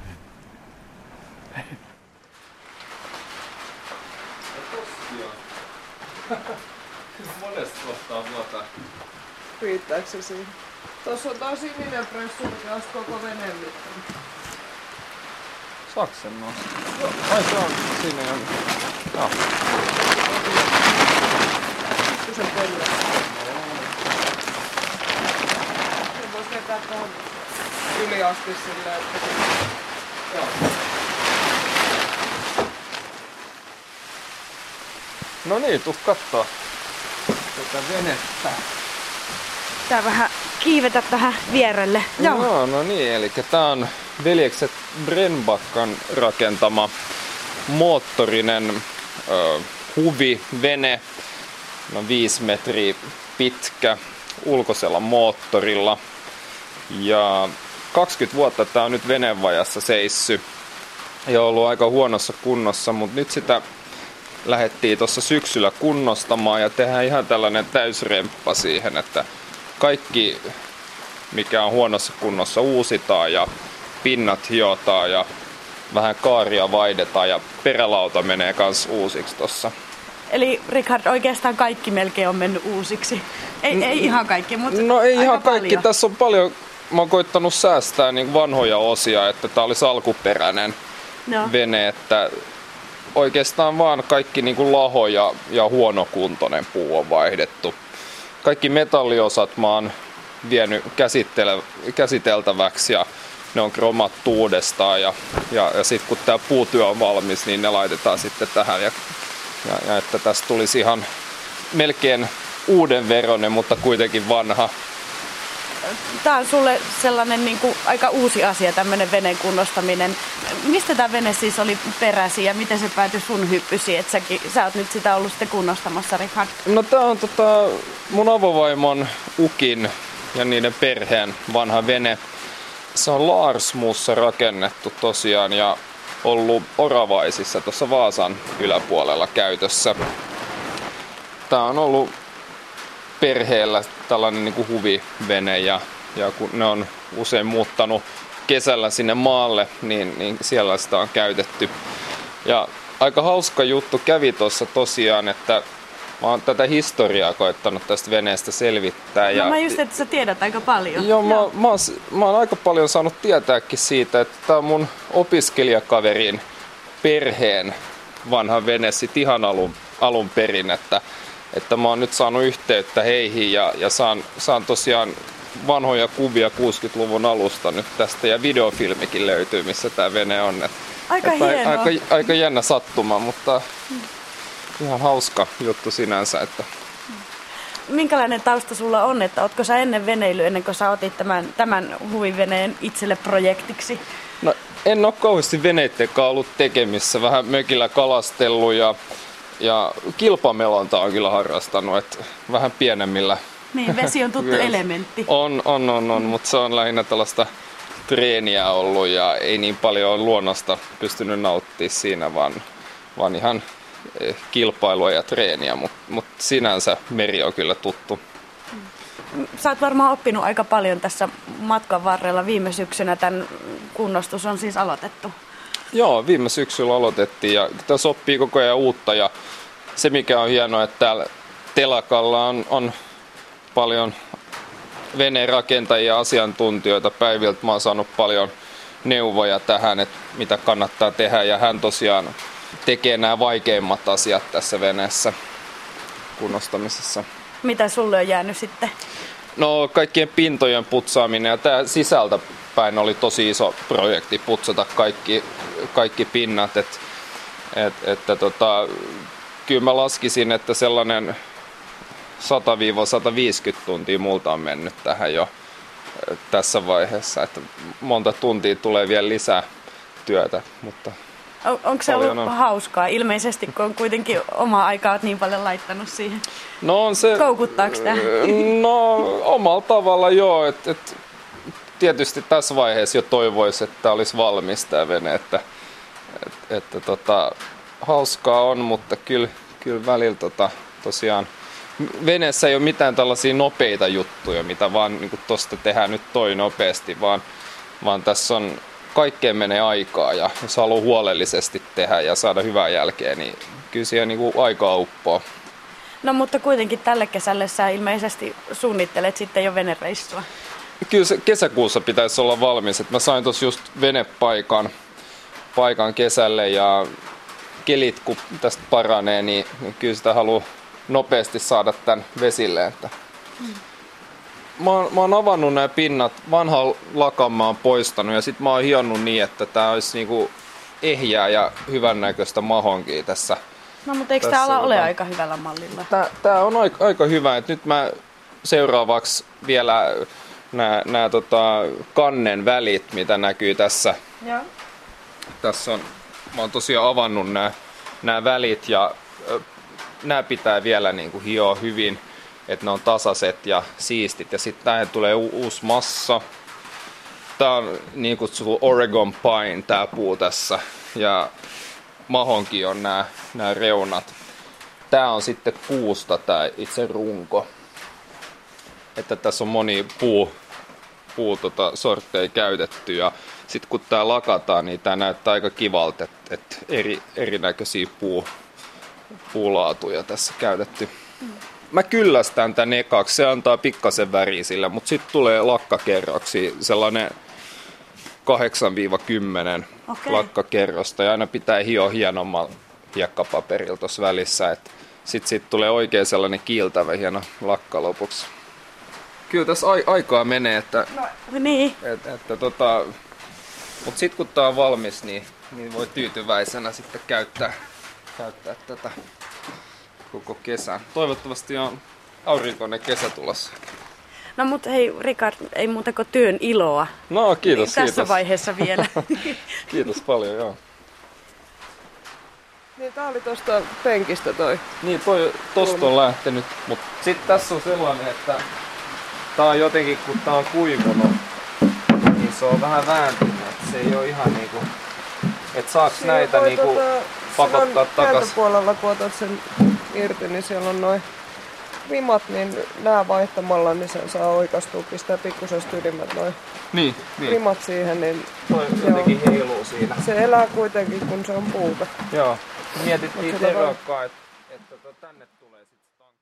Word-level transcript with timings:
Monesta 7.42 7.80
kohtaa 7.88 8.24
vuotta. 8.34 8.64
Riittääkö 9.62 10.08
se 10.08 10.22
siihen? 10.22 10.48
Tuossa 11.08 11.30
on 11.30 11.39
taas 11.39 11.60
sininen 11.60 12.06
pressu, 12.06 12.43
mikä 12.43 12.74
olisi 12.74 12.88
koko 12.93 13.22
veneen 13.22 13.56
mittainen. 13.56 14.04
Saksen 15.96 16.39
noin. 16.39 16.54
Ai 17.32 17.43
se 17.43 17.58
on 17.58 17.72
sinne 18.02 18.32
on. 18.32 18.39
Joo. 19.13 19.30
Se 22.36 22.43
pöllä. 22.43 22.86
Se 26.22 26.34
voisi 26.34 26.50
vetää 26.52 26.80
tuohon 26.88 27.10
yli 28.00 28.24
asti 28.24 28.56
silleen, 28.65 28.98
että... 28.98 29.20
Joo. 30.36 30.46
No 35.46 35.60
niin, 35.60 35.82
tuu 35.82 35.96
kattoo 36.06 36.46
tätä 37.28 37.84
venettä. 37.93 38.50
Tää 39.89 40.04
vähän 40.04 40.30
kiivetä 40.68 41.02
tähän 41.02 41.36
vierelle. 41.52 42.04
Joo. 42.20 42.38
No, 42.38 42.66
no 42.66 42.84
niin, 42.84 43.12
eli 43.12 43.32
tämä 43.52 43.68
on 43.68 43.88
veljekset 44.24 44.72
Brenbakkan 45.06 45.90
rakentama 46.16 46.90
moottorinen 47.68 48.84
ö, 49.30 49.60
huvivene, 49.96 51.02
no 51.94 52.08
5 52.08 52.44
metriä 52.44 52.96
pitkä 53.38 53.98
ulkoisella 54.46 55.00
moottorilla. 55.00 55.98
Ja 57.00 57.50
20 57.94 58.38
vuotta 58.38 58.66
tämä 58.66 58.86
on 58.86 58.92
nyt 58.92 59.08
venevajassa 59.08 59.82
seissy 59.82 60.42
ja 61.28 61.42
ollut 61.42 61.68
aika 61.68 61.90
huonossa 61.90 62.34
kunnossa, 62.42 62.94
mutta 62.94 63.16
nyt 63.16 63.32
sitä 63.32 63.62
lähdettiin 64.46 64.98
tuossa 64.98 65.22
syksyllä 65.22 65.72
kunnostamaan 65.80 66.62
ja 66.62 66.70
tehdään 66.70 67.06
ihan 67.06 67.26
tällainen 67.26 67.66
täysremppa 67.66 68.54
siihen, 68.54 68.98
että 68.98 69.26
kaikki 69.80 70.42
mikä 71.32 71.63
on 71.63 71.72
huonossa 71.72 72.13
kunnossa 72.20 72.62
uusitaan 72.62 73.34
ja 73.34 73.48
pinnat 74.04 74.50
hiotaan 74.50 75.12
ja 75.12 75.26
vähän 75.94 76.16
kaaria 76.22 76.72
vaihdetaan 76.72 77.30
ja 77.30 77.40
perälauta 77.63 78.22
menee 78.22 78.54
kans 78.54 78.88
uusiksi 78.92 79.36
tossa. 79.36 79.72
Eli 80.30 80.62
Richard, 80.70 81.06
oikeastaan 81.06 81.58
kaikki 81.58 81.92
melkein 81.92 82.30
on 82.30 82.36
mennyt 82.36 82.63
uusiksi. 82.66 83.22
Ei, 83.63 83.76
N- 83.76 83.84
ei 83.84 84.06
ihan 84.06 84.28
kaikki, 84.28 84.58
mutta 84.58 84.82
No 84.82 85.02
ei 85.02 85.13
ihan 85.13 85.42
kaikki. 85.42 85.68
Paljon. 85.68 85.84
Tässä 85.84 86.08
on 86.08 86.16
paljon, 86.16 86.52
mä 86.92 87.02
oon 87.02 87.10
koittanut 87.10 87.54
säästää 87.54 88.12
niin 88.12 88.34
vanhoja 88.34 88.78
osia, 88.78 89.30
että 89.30 89.48
tää 89.48 89.63
olisi 89.63 89.86
alkuperäinen 89.86 90.74
no. 91.28 91.50
vene, 91.52 91.88
että 91.88 92.30
oikeastaan 93.16 93.78
vaan 93.78 94.04
kaikki 94.08 94.42
niin 94.42 94.56
kuin 94.56 94.72
laho 94.72 95.08
ja, 95.08 95.32
ja 95.52 95.70
huonokuntoinen 95.70 96.66
puu 96.74 96.98
on 96.98 97.10
vaihdettu. 97.10 97.74
Kaikki 98.48 98.70
metalliosat 98.70 99.58
mä 99.58 99.68
oon 99.68 99.92
vienyt 100.50 100.84
käsiteltäväksi 101.96 102.94
ja 102.94 103.06
ne 103.56 103.62
on 103.62 103.72
kromattu 103.72 104.34
uudestaan 104.34 105.02
ja, 105.02 105.14
ja, 105.52 105.72
ja 105.76 105.84
sitten 105.84 106.08
kun 106.08 106.18
tämä 106.26 106.40
puutyö 106.50 106.86
on 106.86 107.00
valmis, 107.00 107.46
niin 107.46 107.62
ne 107.62 107.70
laitetaan 107.70 108.20
sitten 108.20 108.48
tähän 108.54 108.82
ja, 108.82 108.92
ja, 109.70 109.80
ja 109.88 109.98
että 109.98 110.20
tästä 110.20 110.48
tulisi 110.48 110.80
ihan 110.80 111.06
melkein 111.74 112.30
uuden 112.68 113.10
veronen, 113.10 113.52
mutta 113.52 113.76
kuitenkin 113.76 114.30
vanha. 114.30 114.70
Tämä 116.23 116.38
on 116.38 116.45
sulle 116.45 116.82
sellainen 117.02 117.45
niin 117.45 117.60
kuin 117.60 117.76
aika 117.86 118.10
uusi 118.10 118.43
asia, 118.43 118.73
tämmöinen 118.73 119.12
veneen 119.12 119.38
kunnostaminen. 119.38 120.15
Mistä 120.63 120.95
tämä 120.95 121.12
vene 121.12 121.34
siis 121.34 121.60
oli 121.60 121.78
peräsi 122.00 122.43
ja 122.43 122.54
miten 122.54 122.80
se 122.80 122.89
päätyi 122.95 123.21
sun 123.21 123.50
hyppysi? 123.50 123.97
Että 123.97 124.12
säkin, 124.12 124.41
sä 124.54 124.65
oot 124.65 124.76
nyt 124.76 124.91
sitä 124.91 125.15
ollut 125.15 125.32
sitten 125.32 125.47
kunnostamassa, 125.47 126.17
Richard. 126.17 126.50
No 126.65 126.84
tämä 126.84 127.04
on 127.04 127.17
tota, 127.17 127.65
mun 128.10 128.30
avovaimon 128.30 129.08
Ukin 129.39 129.89
ja 130.36 130.45
niiden 130.45 130.76
perheen 130.80 131.36
vanha 131.54 131.88
vene. 131.88 132.17
Se 132.95 133.12
on 133.12 133.28
Larsmussa 133.28 134.15
rakennettu 134.15 134.93
tosiaan 135.02 135.54
ja 135.54 135.78
ollut 136.23 136.63
Oravaisissa 136.78 137.62
tuossa 137.62 137.89
Vaasan 137.89 138.36
yläpuolella 138.60 139.28
käytössä. 139.28 139.95
Tämä 141.50 141.63
on 141.63 141.78
ollut 141.78 142.10
perheellä 143.20 143.84
tällainen 144.10 144.46
niin 144.46 144.54
kuin 144.54 144.68
huvivene 144.68 145.60
ja, 145.60 145.82
ja 146.16 146.32
kun 146.32 146.50
ne 146.54 146.66
on 146.66 146.86
usein 147.18 147.46
muuttanut 147.46 148.04
kesällä 148.48 148.90
sinne 148.90 149.14
maalle, 149.14 149.68
niin, 149.82 150.14
niin 150.18 150.38
siellä 150.42 150.78
sitä 150.78 150.98
on 150.98 151.10
käytetty. 151.14 151.70
Ja 152.46 152.68
aika 153.00 153.22
hauska 153.22 153.64
juttu 153.64 154.02
kävi 154.06 154.32
tuossa 154.32 154.66
tosiaan, 154.66 155.28
että 155.28 155.62
mä 156.22 156.28
oon 156.28 156.42
tätä 156.42 156.64
historiaa 156.64 157.34
koettanut 157.34 157.88
tästä 157.88 158.12
veneestä 158.12 158.52
selvittää. 158.52 159.32
No 159.32 159.50
mä 159.50 159.60
just, 159.60 159.80
että 159.80 159.96
sä 159.96 160.06
tiedät 160.06 160.44
aika 160.44 160.62
paljon. 160.62 161.08
Joo, 161.08 161.22
Mä, 161.22 161.36
mä, 161.62 161.68
oon, 161.68 161.80
mä 162.12 162.26
oon 162.26 162.40
aika 162.40 162.56
paljon 162.56 162.90
saanut 162.90 163.22
tietääkin 163.22 163.80
siitä, 163.80 164.22
että 164.22 164.38
tämä 164.48 164.58
on 164.58 164.66
mun 164.66 164.88
opiskelijakaverin 165.14 166.42
perheen 167.04 167.76
vanha 168.32 168.66
vene 168.66 168.92
sit 168.92 169.18
ihan 169.18 169.46
alun, 169.46 169.74
alun 170.02 170.30
perin, 170.30 170.72
että, 170.72 171.02
että 171.54 171.78
mä 171.78 171.88
oon 171.88 172.00
nyt 172.00 172.14
saanut 172.14 172.44
yhteyttä 172.44 173.04
heihin 173.04 173.52
ja, 173.52 173.74
ja 173.78 173.90
saan, 173.90 174.24
saan 174.38 174.66
tosiaan 174.66 175.10
vanhoja 175.68 176.08
kuvia 176.08 176.48
60-luvun 176.48 177.26
alusta 177.26 177.72
nyt 177.72 177.86
tästä 177.98 178.28
ja 178.28 178.42
videofilmikin 178.42 179.28
löytyy, 179.28 179.64
missä 179.64 179.90
tämä 179.90 180.14
vene 180.14 180.42
on. 180.42 180.64
Et, 180.64 180.72
aika 181.10 181.32
et 181.32 181.40
hienoa. 181.40 181.84
Aika, 181.84 182.06
aika 182.16 182.34
jännä 182.34 182.62
sattuma, 182.62 183.20
mutta 183.20 183.62
ihan 184.82 185.00
hauska 185.00 185.48
juttu 185.62 185.92
sinänsä. 185.92 186.42
Että. 186.42 186.64
Minkälainen 187.90 188.42
tausta 188.42 188.76
sulla 188.76 189.04
on, 189.04 189.22
että 189.22 189.42
ootko 189.42 189.64
sä 189.64 189.78
ennen 189.78 190.06
veneily, 190.06 190.46
ennen 190.46 190.64
kuin 190.64 190.76
sä 190.76 190.90
otit 190.90 191.18
tämän, 191.18 191.54
tämän 191.58 191.96
huviveneen 192.12 192.78
itselle 192.82 193.16
projektiksi? 193.16 194.00
No, 194.42 194.54
en 194.86 195.06
ole 195.06 195.14
kauheasti 195.20 195.64
veneiden 195.64 196.10
ollut 196.18 196.48
tekemissä, 196.58 197.22
vähän 197.22 197.46
mökillä 197.46 197.90
kalastellut 197.90 198.74
ja, 198.74 198.96
ja 199.60 199.91
kilpamelonta 200.17 201.00
on 201.00 201.12
kyllä 201.12 201.30
harrastanut, 201.30 201.98
että 201.98 202.17
vähän 202.52 202.72
pienemmillä 202.72 203.38
Niin, 203.74 203.96
vesi 203.96 204.24
on 204.24 204.32
tuttu 204.32 204.56
elementti. 204.70 205.26
On, 205.28 205.62
on, 205.65 205.89
on, 205.89 206.12
on 206.12 206.22
mutta 206.22 206.50
se 206.50 206.58
on 206.58 206.76
lähinnä 206.76 207.04
tällaista 207.04 207.46
treeniä 208.08 208.70
ollut 208.70 209.08
ja 209.08 209.36
ei 209.36 209.58
niin 209.58 209.76
paljon 209.76 210.26
luonnosta 210.26 210.78
pystynyt 211.00 211.39
nauttimaan 211.39 211.89
siinä, 211.89 212.34
vaan, 212.34 212.54
vaan 213.17 213.36
ihan 213.36 213.63
eh, 214.20 214.36
kilpailua 214.52 215.12
ja 215.12 215.24
treeniä, 215.24 215.76
mutta 215.76 215.98
mut 216.10 216.26
sinänsä 216.38 216.98
meri 217.10 217.43
on 217.43 217.54
kyllä 217.54 217.76
tuttu. 217.76 218.20
Sä 219.58 219.70
oot 219.70 219.82
varmaan 219.82 220.12
oppinut 220.12 220.43
aika 220.43 220.63
paljon 220.63 221.02
tässä 221.02 221.30
matkan 221.60 222.04
varrella. 222.04 222.46
Viime 222.46 222.72
syksynä 222.72 223.15
tämän 223.15 223.48
kunnostus 223.93 224.46
on 224.46 224.58
siis 224.58 224.78
aloitettu. 224.78 225.32
Joo, 225.93 226.28
viime 226.28 226.50
syksyllä 226.50 226.95
aloitettiin 226.95 227.54
ja 227.54 227.69
tässä 227.88 228.10
oppii 228.10 228.38
koko 228.38 228.60
ajan 228.60 228.78
uutta 228.78 229.13
ja 229.13 229.30
se 229.95 230.10
mikä 230.10 230.39
on 230.39 230.50
hienoa, 230.50 230.84
että 230.84 231.00
täällä 231.00 231.26
telakalla 231.76 232.47
on, 232.47 232.65
on 232.69 232.93
paljon 233.73 234.13
veneen 235.17 235.50
rakentajia 235.50 236.19
asiantuntijoita 236.19 237.12
päiviltä. 237.12 237.65
Mä 237.65 237.71
oon 237.71 237.82
saanut 237.82 238.08
paljon 238.17 238.50
neuvoja 239.04 239.60
tähän, 239.60 240.00
että 240.00 240.17
mitä 240.38 240.58
kannattaa 240.58 241.12
tehdä 241.12 241.43
ja 241.43 241.58
hän 241.58 241.80
tosiaan 241.80 242.30
tekee 242.86 243.17
nämä 243.17 243.39
vaikeimmat 243.39 244.08
asiat 244.08 244.52
tässä 244.52 244.80
veneessä 244.80 245.34
kunnostamisessa. 246.39 247.23
Mitä 247.63 247.89
sulle 247.89 248.17
on 248.17 248.28
jäänyt 248.28 248.58
sitten? 248.58 248.91
No 249.58 249.88
kaikkien 249.93 250.28
pintojen 250.28 250.86
putsaaminen 250.86 251.50
ja 251.50 251.58
tämä 251.58 251.84
sisältä 251.86 252.39
päin 252.76 252.98
oli 252.98 253.13
tosi 253.13 253.50
iso 253.50 253.76
projekti 253.88 254.39
putsata 254.39 254.86
kaikki, 254.96 255.43
kaikki 255.93 256.26
pinnat. 256.26 256.78
Et, 256.78 257.00
et, 257.76 257.93
että 258.04 258.36
tota, 258.36 258.88
kyllä 259.65 259.82
mä 259.82 259.96
laskisin, 259.96 260.52
että 260.52 260.74
sellainen 260.74 261.36
100-150 263.72 263.76
tuntia 263.86 264.20
multa 264.20 264.54
on 264.54 264.60
mennyt 264.60 264.93
tähän 265.04 265.34
jo 265.34 265.50
tässä 266.52 266.88
vaiheessa. 266.88 267.43
Että 267.43 267.62
monta 268.02 268.34
tuntia 268.34 268.76
tulee 268.76 269.08
vielä 269.08 269.30
lisää 269.30 269.63
työtä, 270.26 270.62
mutta 270.82 271.12
on, 271.65 271.80
Onko 271.84 272.04
se 272.04 272.15
ollut 272.15 272.38
on. 272.38 272.50
hauskaa? 272.50 273.08
Ilmeisesti, 273.08 273.67
kun 273.67 273.86
on 273.86 273.93
kuitenkin 273.93 274.41
oma 274.56 274.86
aikaa 274.86 275.20
niin 275.22 275.39
paljon 275.39 275.63
laittanut 275.63 276.10
siihen. 276.10 276.41
No 276.82 277.06
on 277.06 277.15
se... 277.15 277.36
Koukuttaako 277.38 277.98
tämä? 277.98 278.17
No 278.82 279.15
omalla 279.43 279.82
tavalla 279.82 280.30
joo. 280.30 280.65
Et, 280.65 280.88
et, 280.88 281.17
tietysti 282.00 282.41
tässä 282.41 282.76
vaiheessa 282.76 283.17
jo 283.17 283.22
toivoisi, 283.22 283.84
että 283.84 284.12
olisi 284.12 284.38
valmis 284.38 284.86
tämä 284.86 285.08
vene. 285.08 285.36
Että, 285.36 285.60
et, 286.46 286.78
että 286.78 287.00
tota, 287.00 287.52
hauskaa 288.02 288.62
on, 288.62 288.78
mutta 288.78 289.15
kyllä, 289.15 289.48
kyllä 289.80 290.06
välillä 290.06 290.36
tota, 290.36 290.70
tosiaan 291.04 291.48
veneessä 292.26 292.67
ei 292.67 292.76
ole 292.76 292.84
mitään 292.84 293.15
tällaisia 293.15 293.54
nopeita 293.54 294.08
juttuja, 294.08 294.63
mitä 294.63 294.93
vaan 294.93 295.22
niin 295.22 295.39
tuosta 295.48 295.78
tehdään 295.78 296.12
nyt 296.12 296.22
toi 296.34 296.56
nopeasti, 296.56 297.22
vaan, 297.22 297.41
vaan 298.06 298.24
tässä 298.24 298.56
on 298.56 298.72
kaikkeen 299.18 299.56
menee 299.56 299.80
aikaa 299.80 300.34
ja 300.34 300.50
jos 300.62 300.78
haluaa 300.78 301.02
huolellisesti 301.02 301.82
tehdä 301.96 302.22
ja 302.22 302.36
saada 302.36 302.62
hyvää 302.62 302.90
jälkeä, 302.90 303.36
niin 303.36 303.56
kyllä 303.92 304.06
siihen 304.06 304.28
niin 304.28 304.54
aikaa 304.64 304.98
uppoo. 304.98 305.42
No 306.24 306.34
mutta 306.34 306.60
kuitenkin 306.60 307.00
tälle 307.00 307.28
kesälle 307.28 307.68
sä 307.68 307.90
ilmeisesti 307.90 308.56
suunnittelet 308.72 309.38
sitten 309.38 309.64
jo 309.64 309.76
venereissua. 309.76 310.44
Kyllä 311.10 311.26
se 311.26 311.38
kesäkuussa 311.38 312.02
pitäisi 312.02 312.42
olla 312.42 312.60
valmis. 312.60 313.00
Et 313.00 313.12
mä 313.12 313.20
sain 313.20 313.44
tuossa 313.44 313.66
just 313.66 313.80
venepaikan 314.02 314.90
paikan 315.76 316.14
kesälle 316.14 316.70
ja 316.70 317.06
kelit 317.86 318.20
kun 318.26 318.38
tästä 318.62 318.84
paranee, 318.90 319.42
niin, 319.42 319.66
niin 319.82 319.96
kyllä 320.00 320.16
sitä 320.16 320.34
haluaa 320.34 320.64
nopeasti 321.08 321.60
saada 321.60 321.94
tämän 321.94 322.26
vesille. 322.40 322.86
Että. 322.86 323.10
Mm. 323.60 323.74
Mä, 324.80 324.92
oon, 324.92 325.13
mä 325.13 325.22
oon 325.22 325.34
avannut 325.34 325.74
nämä 325.74 325.88
pinnat, 325.88 326.32
vanha 326.52 326.94
lakan 327.13 327.52
mä 327.52 327.66
oon 327.66 327.76
poistanut 327.76 328.36
ja 328.36 328.42
sitten 328.42 328.63
mä 328.63 328.72
oon 328.72 328.84
hionnut 328.84 329.24
niin, 329.24 329.44
että 329.44 329.66
tää 329.66 329.92
olisi 329.92 330.18
niinku 330.18 330.52
ehjää 331.02 331.50
ja 331.50 331.72
hyvännäköistä 331.92 332.62
mahonkin 332.62 333.26
tässä. 333.26 333.58
No 334.06 334.16
mutta 334.16 334.34
eikö 334.34 334.50
tämä 334.50 334.63
ala 334.63 334.80
ole 334.80 334.96
tota- 334.96 335.02
aika 335.02 335.24
hyvällä 335.24 335.58
mallilla? 335.58 336.06
Tää, 336.10 336.30
tää 336.44 336.66
on 336.66 336.78
aika, 336.78 337.06
aika 337.06 337.26
hyvä, 337.26 337.58
että 337.58 337.74
nyt 337.74 337.86
mä 337.86 338.12
seuraavaksi 338.63 339.46
vielä 339.68 340.16
nämä, 340.72 341.02
nämä 341.06 341.30
tota, 341.30 341.82
kannen 342.13 342.66
välit, 342.66 343.13
mitä 343.13 343.38
näkyy 343.38 343.76
tässä. 343.76 344.16
Joo. 344.46 344.60
Tässä 345.62 345.94
on, 345.94 346.00
mä 346.56 346.62
oon 346.62 346.72
tosiaan 346.72 347.08
avannut 347.08 347.52
nämä, 347.52 347.72
nämä 348.24 348.44
välit 348.44 348.90
ja 348.90 349.12
nämä 350.24 350.44
pitää 350.44 350.84
vielä 350.84 351.13
niin 351.13 351.32
kuin 351.32 351.44
hioa 351.44 351.76
hyvin, 351.76 352.20
että 352.68 352.86
ne 352.86 352.92
on 352.92 353.00
tasaiset 353.00 353.66
ja 353.66 353.84
siistit. 353.98 354.52
Ja 354.52 354.58
sitten 354.60 354.86
tähän 354.86 355.10
tulee 355.10 355.36
u- 355.36 355.50
uusi 355.54 355.86
massa. 355.86 356.42
Tämä 357.58 357.76
on 357.76 358.00
niin 358.14 358.38
kutsuttu 358.38 358.78
Oregon 358.82 359.34
Pine, 359.34 359.84
tämä 359.88 360.08
puu 360.08 360.38
tässä. 360.38 360.80
Ja 361.16 361.50
mahonkin 362.28 362.88
on 362.88 363.04
nämä, 363.04 363.26
nämä 363.54 363.74
reunat. 363.74 364.34
Tämä 365.10 365.32
on 365.32 365.42
sitten 365.42 365.74
puusta 365.88 366.38
tämä 366.38 366.70
itse 366.78 367.08
runko. 367.08 367.68
Että 369.18 369.36
tässä 369.36 369.64
on 369.64 369.68
moni 369.68 370.06
puu, 370.20 370.52
puu 371.36 371.58
tota, 371.58 371.92
sortteja 371.96 372.48
käytetty 372.48 373.14
ja 373.14 373.32
sitten 373.68 373.90
kun 373.90 374.02
tämä 374.10 374.28
lakataan, 374.28 374.86
niin 374.86 375.00
tämä 375.00 375.16
näyttää 375.16 375.54
aika 375.54 375.70
kivalta, 375.70 376.24
että 376.24 376.56
et 376.56 376.86
eri, 376.90 377.22
erinäköisiä 377.36 378.08
puu, 378.20 378.48
puulaatuja 379.54 380.24
tässä 380.24 380.54
käytetty. 380.60 381.10
Mä 381.91 382.04
kyllästän 382.04 382.76
tän 382.76 382.93
ekaksi, 382.93 383.36
se 383.36 383.45
antaa 383.45 383.78
pikkasen 383.78 384.32
väri 384.32 384.63
sillä, 384.63 384.89
mutta 384.89 385.08
sitten 385.08 385.32
tulee 385.32 385.62
lakkakerroksi 385.62 386.76
sellainen 386.80 387.30
8-10 389.80 389.84
okay. 390.08 390.34
lakkakerrosta 390.34 391.23
ja 391.23 391.32
aina 391.32 391.47
pitää 391.47 391.80
hio 391.80 392.10
hienommalla 392.10 392.69
hiekkapaperilla 393.15 393.97
tuossa 393.97 394.21
välissä, 394.21 394.71
että 394.71 394.91
sitten 395.23 395.50
sit 395.50 395.69
tulee 395.69 395.89
oikein 395.89 396.26
sellainen 396.26 396.62
kiiltävä 396.65 397.13
hieno 397.13 397.41
lakka 397.62 398.02
lopuksi. 398.02 398.45
Kyllä 399.50 399.65
tässä 399.65 399.88
ai- 399.88 400.04
aikaa 400.08 400.45
menee, 400.45 400.78
että, 400.78 401.08
no, 401.15 401.60
niin. 401.60 401.95
että, 402.04 402.34
että 402.34 402.58
tota, 402.58 403.06
mutta 404.06 404.19
sitten 404.19 404.38
kun 404.38 404.47
tämä 404.47 404.67
on 404.67 404.76
valmis, 404.76 405.23
niin, 405.23 405.43
niin 405.71 405.93
voi 405.93 406.08
tyytyväisenä 406.08 406.91
sitten 406.91 407.21
käyttää 407.28 407.73
käyttää 408.38 408.76
tätä 408.88 409.12
koko 410.32 410.58
kesän. 410.63 411.00
Toivottavasti 411.13 411.78
on 411.78 411.98
aurinkoinen 412.46 413.00
kesä 413.00 413.30
tulossa. 413.30 413.72
No 414.58 414.66
mutta 414.66 414.90
hei 414.90 415.13
Rikard, 415.20 415.56
ei 415.74 415.88
muuta 415.88 416.13
kuin 416.13 416.28
työn 416.32 416.58
iloa. 416.60 417.08
No 417.30 417.56
kiitos, 417.56 417.88
niin, 417.90 417.96
Tässä 417.96 418.04
kiitos. 418.16 418.30
vaiheessa 418.30 418.78
vielä. 418.78 419.06
kiitos 419.92 420.22
paljon, 420.22 420.56
joo. 420.56 420.78
Niin 422.98 423.13
tää 423.13 423.28
oli 423.28 423.42
tosta 423.42 423.82
penkistä 424.04 424.54
toi. 424.54 424.80
Niin, 425.04 425.20
toi, 425.20 425.54
tosta 425.76 426.06
on 426.06 426.16
lähtenyt, 426.18 426.66
mutta 426.88 427.06
sitten 427.24 427.48
tässä 427.48 427.76
on 427.76 427.82
sellainen, 427.82 428.28
että 428.28 428.56
tää 429.58 429.66
on 429.66 429.80
jotenkin, 429.80 430.18
kun 430.26 430.40
tää 430.40 430.54
on 430.54 430.66
kuivunut, 430.66 431.32
niin 432.38 432.54
se 432.60 432.66
on 432.66 432.82
vähän 432.82 433.08
vääntynyt, 433.08 433.56
että 433.70 433.92
se 433.92 434.00
ei 434.00 434.16
ole 434.16 434.28
ihan 434.28 434.54
niinku, 434.54 434.78
että 435.76 435.92
saaks 435.92 436.18
Siinä 436.18 436.34
näitä 436.34 436.62
niinku 436.62 436.86
tota, 436.88 437.24
pakottaa 437.58 438.06
takas. 438.06 438.54
puolella, 438.56 438.94
kun 438.94 439.12
otat 439.12 439.34
sen 439.40 439.60
irti, 440.18 440.48
niin 440.48 440.64
siellä 440.64 440.90
on 440.90 441.02
noin 441.02 441.22
rimat, 442.10 442.44
niin 442.50 442.76
nämä 443.04 443.28
vaihtamalla, 443.28 443.94
niin 443.94 444.10
sen 444.10 444.30
saa 444.30 444.48
oikastua, 444.48 445.04
pistää 445.12 445.38
pikkusen 445.38 445.82
styrimmät 445.82 446.34
noin 446.34 446.54
niin, 446.94 447.16
niin. 447.40 447.52
rimat 447.52 447.84
siihen, 447.84 448.22
niin 448.22 448.46
Toi 448.68 448.86
jotenkin 449.08 449.42
joo, 449.46 449.54
heiluu 449.54 449.84
siinä. 449.84 450.16
Se 450.26 450.44
elää 450.44 450.68
kuitenkin, 450.76 451.28
kun 451.28 451.46
se 451.46 451.52
on 451.52 451.64
puuta. 451.64 452.08
Joo. 452.32 452.58
Mietittiin 453.06 453.60
Teroakkaa, 453.60 454.24
että, 454.24 454.38
että 454.70 454.96
tänne 455.22 455.46
tulee 455.46 455.57